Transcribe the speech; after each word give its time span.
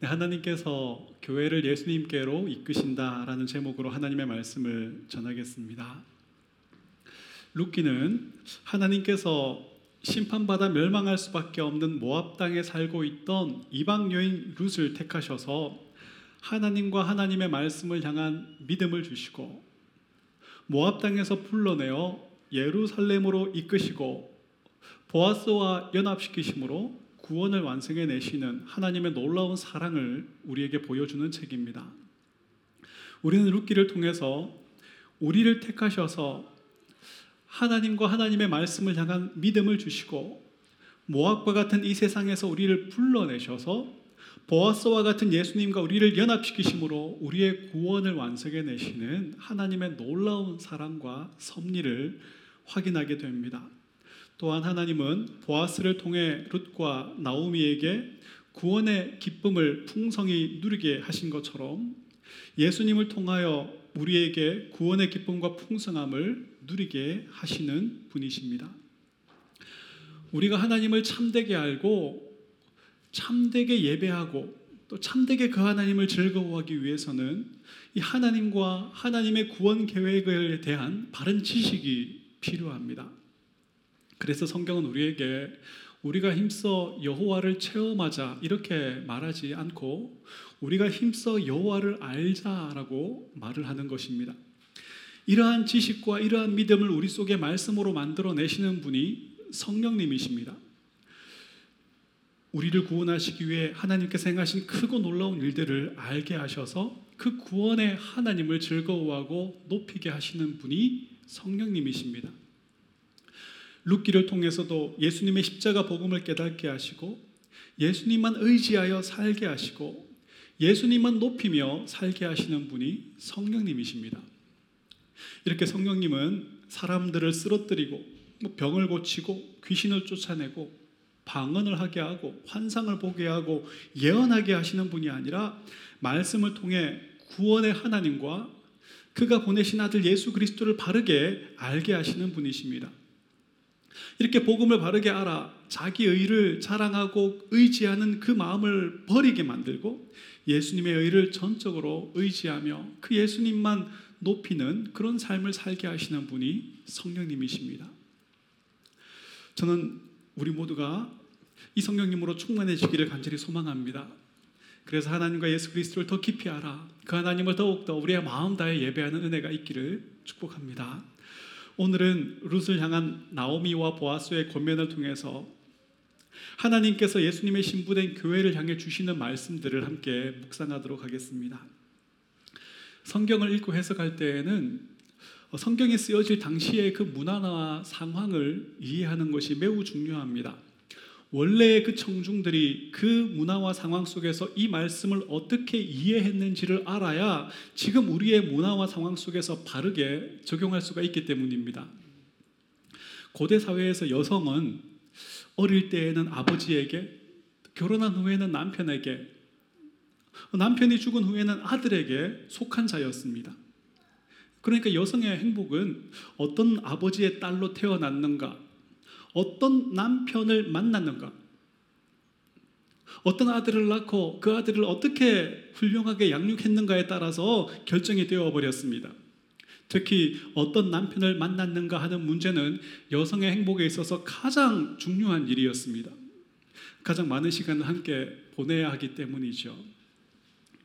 네, 0.00 0.06
하나님께서 0.06 1.04
교회를 1.22 1.64
예수님께로 1.64 2.46
이끄신다라는 2.46 3.48
제목으로 3.48 3.90
하나님의 3.90 4.26
말씀을 4.26 5.02
전하겠습니다. 5.08 6.02
룻기는 7.54 8.32
하나님께서 8.62 9.60
심판받아 10.04 10.68
멸망할 10.68 11.18
수밖에 11.18 11.62
없는 11.62 11.98
모압 11.98 12.36
땅에 12.36 12.62
살고 12.62 13.02
있던 13.02 13.64
이방 13.72 14.12
여인 14.12 14.54
룻을 14.56 14.94
택하셔서 14.94 15.76
하나님과 16.42 17.08
하나님의 17.08 17.50
말씀을 17.50 18.04
향한 18.04 18.56
믿음을 18.68 19.02
주시고 19.02 19.64
모압 20.66 21.02
땅에서 21.02 21.42
불러내어 21.42 22.24
예루살렘으로 22.52 23.48
이끄시고 23.48 24.32
보아스와 25.08 25.90
연합시키심으로 25.92 27.07
구원을 27.28 27.60
완성해 27.60 28.06
내시는 28.06 28.62
하나님의 28.64 29.12
놀라운 29.12 29.54
사랑을 29.54 30.26
우리에게 30.44 30.80
보여주는 30.80 31.30
책입니다. 31.30 31.86
우리는 33.20 33.44
룻기를 33.50 33.86
통해서 33.86 34.50
우리를 35.20 35.60
택하셔서 35.60 36.50
하나님과 37.46 38.06
하나님의 38.06 38.48
말씀을 38.48 38.96
향한 38.96 39.30
믿음을 39.34 39.78
주시고 39.78 40.42
모압과 41.04 41.52
같은 41.52 41.84
이 41.84 41.92
세상에서 41.92 42.48
우리를 42.48 42.88
불러내셔서 42.88 43.94
보아스와 44.46 45.02
같은 45.02 45.30
예수님과 45.30 45.82
우리를 45.82 46.16
연합시키심으로 46.16 47.18
우리의 47.20 47.68
구원을 47.72 48.14
완성해 48.14 48.62
내시는 48.62 49.34
하나님의 49.36 49.98
놀라운 49.98 50.58
사랑과 50.58 51.30
섭리를 51.36 52.20
확인하게 52.64 53.18
됩니다. 53.18 53.68
또한 54.38 54.62
하나님은 54.62 55.26
보아스를 55.42 55.98
통해 55.98 56.44
룻과 56.48 57.14
나오미에게 57.18 58.18
구원의 58.52 59.18
기쁨을 59.18 59.84
풍성히 59.84 60.60
누리게 60.62 61.00
하신 61.00 61.28
것처럼 61.28 61.96
예수님을 62.56 63.08
통하여 63.08 63.72
우리에게 63.94 64.68
구원의 64.72 65.10
기쁨과 65.10 65.56
풍성함을 65.56 66.46
누리게 66.68 67.26
하시는 67.30 68.06
분이십니다. 68.10 68.68
우리가 70.30 70.56
하나님을 70.56 71.02
참되게 71.02 71.56
알고 71.56 72.28
참되게 73.10 73.82
예배하고 73.82 74.56
또 74.86 75.00
참되게 75.00 75.50
그 75.50 75.60
하나님을 75.60 76.06
즐거워하기 76.06 76.84
위해서는 76.84 77.46
이 77.94 78.00
하나님과 78.00 78.90
하나님의 78.94 79.48
구원 79.48 79.86
계획에 79.86 80.60
대한 80.60 81.08
바른 81.10 81.42
지식이 81.42 82.20
필요합니다. 82.40 83.17
그래서 84.18 84.46
성경은 84.46 84.84
우리에게 84.84 85.48
우리가 86.02 86.34
힘써 86.34 86.98
여호와를 87.02 87.58
체험하자 87.58 88.38
이렇게 88.42 89.02
말하지 89.06 89.54
않고 89.54 90.24
우리가 90.60 90.90
힘써 90.90 91.46
여호와를 91.46 91.98
알자라고 92.00 93.32
말을 93.34 93.68
하는 93.68 93.88
것입니다. 93.88 94.34
이러한 95.26 95.66
지식과 95.66 96.20
이러한 96.20 96.54
믿음을 96.54 96.88
우리 96.88 97.08
속에 97.08 97.36
말씀으로 97.36 97.92
만들어 97.92 98.32
내시는 98.32 98.80
분이 98.80 99.36
성령님이십니다. 99.52 100.56
우리를 102.52 102.84
구원하시기 102.84 103.48
위해 103.48 103.72
하나님께서 103.74 104.30
행하신 104.30 104.66
크고 104.66 105.00
놀라운 105.00 105.40
일들을 105.40 105.94
알게 105.96 106.34
하셔서 106.34 107.06
그 107.16 107.36
구원의 107.36 107.96
하나님을 107.96 108.60
즐거워하고 108.60 109.66
높이게 109.68 110.08
하시는 110.08 110.56
분이 110.58 111.08
성령님이십니다. 111.26 112.30
룻기를 113.84 114.26
통해서도 114.26 114.96
예수님의 115.00 115.42
십자가 115.42 115.86
복음을 115.86 116.24
깨닫게 116.24 116.68
하시고 116.68 117.26
예수님만 117.78 118.36
의지하여 118.38 119.02
살게 119.02 119.46
하시고 119.46 120.08
예수님만 120.60 121.18
높이며 121.18 121.86
살게 121.86 122.24
하시는 122.24 122.68
분이 122.68 123.12
성령님이십니다. 123.18 124.20
이렇게 125.44 125.66
성령님은 125.66 126.58
사람들을 126.68 127.32
쓰러뜨리고 127.32 128.04
뭐 128.42 128.54
병을 128.56 128.88
고치고 128.88 129.60
귀신을 129.66 130.06
쫓아내고 130.06 130.78
방언을 131.24 131.78
하게 131.80 132.00
하고 132.00 132.40
환상을 132.46 132.98
보게 132.98 133.26
하고 133.26 133.66
예언하게 133.96 134.54
하시는 134.54 134.88
분이 134.90 135.10
아니라 135.10 135.60
말씀을 136.00 136.54
통해 136.54 137.00
구원의 137.28 137.72
하나님과 137.74 138.50
그가 139.12 139.44
보내신 139.44 139.80
아들 139.80 140.04
예수 140.04 140.32
그리스도를 140.32 140.76
바르게 140.76 141.54
알게 141.56 141.92
하시는 141.92 142.32
분이십니다. 142.32 142.90
이렇게 144.18 144.44
복음을 144.44 144.78
바르게 144.78 145.10
알아 145.10 145.54
자기 145.68 146.04
의를 146.04 146.60
자랑하고 146.60 147.48
의지하는 147.50 148.20
그 148.20 148.30
마음을 148.30 149.04
버리게 149.06 149.42
만들고 149.42 150.12
예수님의 150.46 150.94
의를 150.94 151.30
전적으로 151.30 152.12
의지하며 152.14 152.86
그 153.00 153.14
예수님만 153.14 153.88
높이는 154.20 154.92
그런 154.92 155.18
삶을 155.18 155.52
살게 155.52 155.86
하시는 155.86 156.26
분이 156.26 156.82
성령님이십니다. 156.86 157.86
저는 159.54 160.00
우리 160.36 160.50
모두가 160.50 161.12
이 161.74 161.80
성령님으로 161.80 162.36
충만해지기를 162.36 163.08
간절히 163.08 163.36
소망합니다. 163.36 164.08
그래서 164.84 165.10
하나님과 165.10 165.50
예수 165.50 165.72
그리스도를 165.72 166.06
더 166.06 166.20
깊이 166.20 166.48
알아 166.48 166.88
그 167.04 167.14
하나님을 167.14 167.56
더욱더 167.56 167.94
우리의 167.94 168.22
마음 168.22 168.56
다해 168.56 168.80
예배하는 168.80 169.22
은혜가 169.24 169.50
있기를 169.50 170.02
축복합니다. 170.24 171.04
오늘은 171.80 172.40
룻을 172.42 172.80
향한 172.80 173.28
나오미와 173.30 173.94
보아스의 173.94 174.48
권면을 174.48 174.88
통해서 174.88 175.48
하나님께서 176.56 177.22
예수님의 177.22 177.62
신부된 177.62 178.16
교회를 178.16 178.56
향해 178.56 178.76
주시는 178.76 179.16
말씀들을 179.16 179.86
함께 179.86 180.32
묵상하도록 180.40 181.04
하겠습니다. 181.04 181.64
성경을 183.04 183.52
읽고 183.54 183.74
해석할 183.74 184.16
때에는 184.16 184.88
성경에 185.56 185.96
쓰여질 185.96 186.40
당시의 186.40 186.94
그 186.94 187.04
문화나 187.04 187.84
상황을 187.84 188.74
이해하는 188.80 189.30
것이 189.30 189.54
매우 189.54 189.84
중요합니다. 189.84 190.58
원래의 191.30 191.82
그 191.82 191.94
청중들이 191.94 192.90
그 192.90 193.04
문화와 193.04 193.74
상황 193.74 194.06
속에서 194.06 194.48
이 194.56 194.66
말씀을 194.68 195.24
어떻게 195.28 195.78
이해했는지를 195.78 196.84
알아야 196.86 197.48
지금 197.74 198.08
우리의 198.10 198.42
문화와 198.42 198.86
상황 198.86 199.14
속에서 199.14 199.62
바르게 199.64 200.40
적용할 200.44 200.80
수가 200.80 201.02
있기 201.02 201.26
때문입니다. 201.26 201.86
고대 203.32 203.58
사회에서 203.58 204.08
여성은 204.08 204.80
어릴 205.56 205.90
때에는 205.90 206.28
아버지에게 206.28 207.18
결혼한 207.74 208.12
후에는 208.14 208.50
남편에게 208.50 209.26
남편이 210.54 210.98
죽은 210.98 211.24
후에는 211.24 211.60
아들에게 211.62 212.46
속한 212.48 212.86
자였습니다. 212.86 213.54
그러니까 214.62 214.94
여성의 214.94 215.36
행복은 215.36 216.10
어떤 216.36 216.78
아버지의 216.82 217.38
딸로 217.38 217.74
태어났는가 217.74 218.67
어떤 219.38 219.94
남편을 219.94 220.68
만났는가? 220.70 221.32
어떤 223.22 223.50
아들을 223.50 223.86
낳고 223.86 224.40
그 224.40 224.56
아들을 224.56 224.82
어떻게 224.84 225.70
훌륭하게 225.74 226.32
양육했는가에 226.32 227.06
따라서 227.06 227.70
결정이 227.84 228.26
되어 228.26 228.50
버렸습니다. 228.50 229.10
특히 229.88 230.40
어떤 230.54 230.90
남편을 230.90 231.38
만났는가 231.38 232.02
하는 232.02 232.26
문제는 232.26 232.80
여성의 233.12 233.52
행복에 233.52 233.86
있어서 233.86 234.24
가장 234.24 234.96
중요한 234.98 235.46
일이었습니다. 235.46 236.10
가장 237.04 237.28
많은 237.28 237.50
시간을 237.50 237.86
함께 237.86 238.28
보내야 238.56 238.90
하기 238.92 239.14
때문이죠. 239.14 239.74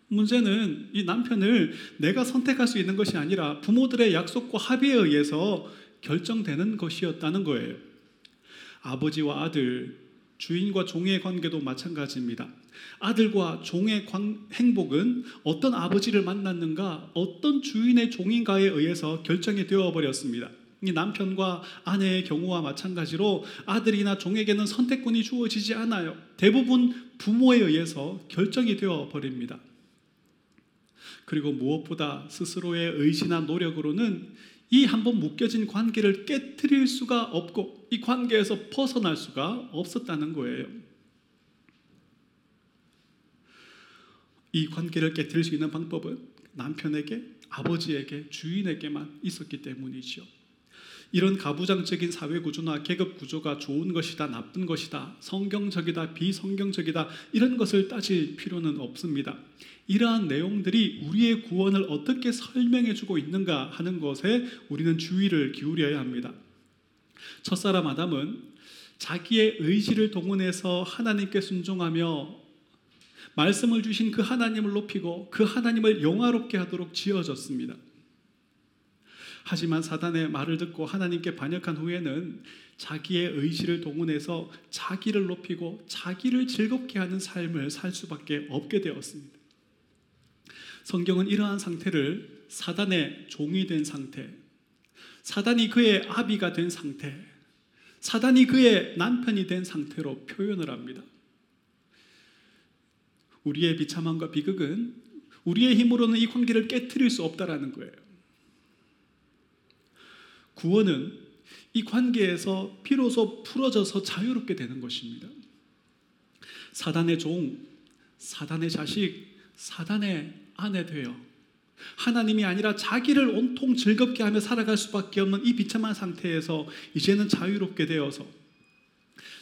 문제는 0.09 0.89
이 0.93 1.05
남편을 1.05 1.73
내가 1.97 2.23
선택할 2.23 2.67
수 2.67 2.77
있는 2.77 2.95
것이 2.95 3.17
아니라 3.17 3.61
부모들의 3.61 4.13
약속과 4.13 4.59
합의에 4.59 4.93
의해서 4.93 5.69
결정되는 6.01 6.77
것이었다는 6.77 7.43
거예요. 7.43 7.92
아버지와 8.83 9.43
아들, 9.43 9.97
주인과 10.37 10.85
종의 10.85 11.21
관계도 11.21 11.61
마찬가지입니다. 11.61 12.49
아들과 12.99 13.61
종의 13.63 14.07
행복은 14.53 15.23
어떤 15.43 15.73
아버지를 15.73 16.23
만났는가, 16.23 17.11
어떤 17.13 17.61
주인의 17.61 18.11
종인가에 18.11 18.63
의해서 18.63 19.23
결정이 19.23 19.67
되어 19.67 19.91
버렸습니다. 19.91 20.49
남편과 20.81 21.63
아내의 21.85 22.25
경우와 22.25 22.61
마찬가지로 22.61 23.45
아들이나 23.65 24.17
종에게는 24.17 24.65
선택권이 24.65 25.23
주어지지 25.23 25.75
않아요. 25.75 26.17
대부분 26.35 26.93
부모에 27.17 27.59
의해서 27.59 28.19
결정이 28.27 28.75
되어 28.75 29.07
버립니다. 29.09 29.59
그리고 31.25 31.53
무엇보다 31.53 32.27
스스로의 32.29 32.95
의지나 32.97 33.41
노력으로는 33.41 34.33
이 34.71 34.85
한번 34.85 35.19
묶여진 35.19 35.67
관계를 35.67 36.25
깨뜨릴 36.25 36.87
수가 36.87 37.23
없고 37.25 37.82
이 37.93 38.01
관계에서 38.01 38.69
벗어날 38.71 39.15
수가 39.15 39.69
없었다는 39.71 40.33
거예요. 40.33 40.65
이 44.51 44.65
관계를 44.65 45.13
깨뜨릴 45.13 45.43
수 45.43 45.53
있는 45.53 45.69
방법은 45.69 46.17
남편에게, 46.53 47.23
아버지에게, 47.49 48.31
주인에게만 48.31 49.19
있었기 49.21 49.61
때문이죠. 49.61 50.25
이런 51.11 51.37
가부장적인 51.37 52.11
사회 52.11 52.39
구조나 52.39 52.81
계급 52.81 53.19
구조가 53.19 53.59
좋은 53.59 53.93
것이다, 53.93 54.25
나쁜 54.25 54.65
것이다, 54.65 55.15
성경적이다, 55.19 56.15
비성경적이다 56.15 57.07
이런 57.33 57.57
것을 57.57 57.87
따질 57.87 58.37
필요는 58.37 58.79
없습니다. 58.79 59.37
이러한 59.85 60.27
내용들이 60.27 61.01
우리의 61.03 61.43
구원을 61.43 61.85
어떻게 61.89 62.31
설명해 62.31 62.95
주고 62.95 63.19
있는가 63.19 63.69
하는 63.69 63.99
것에 63.99 64.47
우리는 64.69 64.97
주의를 64.97 65.51
기울여야 65.51 65.99
합니다. 65.99 66.33
첫사람 67.41 67.87
아담은 67.87 68.53
자기의 68.97 69.57
의지를 69.59 70.11
동원해서 70.11 70.83
하나님께 70.83 71.41
순종하며 71.41 72.43
말씀을 73.35 73.81
주신 73.81 74.11
그 74.11 74.21
하나님을 74.21 74.71
높이고 74.71 75.29
그 75.31 75.43
하나님을 75.43 76.03
영화롭게 76.03 76.57
하도록 76.57 76.93
지어졌습니다. 76.93 77.75
하지만 79.43 79.81
사단의 79.81 80.29
말을 80.29 80.57
듣고 80.57 80.85
하나님께 80.85 81.35
반역한 81.35 81.77
후에는 81.77 82.43
자기의 82.77 83.31
의지를 83.33 83.81
동원해서 83.81 84.51
자기를 84.69 85.25
높이고 85.25 85.83
자기를 85.87 86.47
즐겁게 86.47 86.99
하는 86.99 87.19
삶을 87.19 87.69
살 87.69 87.91
수밖에 87.91 88.47
없게 88.49 88.81
되었습니다. 88.81 89.37
성경은 90.83 91.27
이러한 91.27 91.59
상태를 91.59 92.45
사단의 92.47 93.27
종이 93.29 93.67
된 93.67 93.83
상태, 93.83 94.29
사단이 95.23 95.69
그의 95.69 96.05
아비가 96.07 96.53
된 96.53 96.69
상태, 96.69 97.17
사단이 98.01 98.45
그의 98.45 98.97
남편이 98.97 99.47
된 99.47 99.63
상태로 99.63 100.25
표현을 100.25 100.69
합니다. 100.69 101.01
우리의 103.45 103.77
비참함과 103.77 104.31
비극은 104.31 105.01
우리의 105.45 105.75
힘으로는 105.75 106.17
이 106.17 106.27
관계를 106.27 106.67
깨뜨릴 106.67 107.09
수 107.09 107.23
없다라는 107.23 107.71
거예요. 107.71 107.91
구원은 110.55 111.19
이 111.73 111.83
관계에서 111.83 112.81
비로소 112.83 113.43
풀어져서 113.43 114.03
자유롭게 114.03 114.55
되는 114.55 114.79
것입니다. 114.79 115.27
사단의 116.73 117.19
종, 117.19 117.65
사단의 118.17 118.69
자식, 118.69 119.37
사단의 119.55 120.33
아내 120.55 120.85
되어 120.85 121.15
하나님이 121.95 122.45
아니라 122.45 122.75
자기를 122.75 123.29
온통 123.29 123.75
즐겁게 123.75 124.23
하며 124.23 124.39
살아갈 124.39 124.77
수밖에 124.77 125.21
없는 125.21 125.45
이 125.45 125.55
비참한 125.55 125.93
상태에서 125.93 126.67
이제는 126.93 127.29
자유롭게 127.29 127.85
되어서 127.85 128.25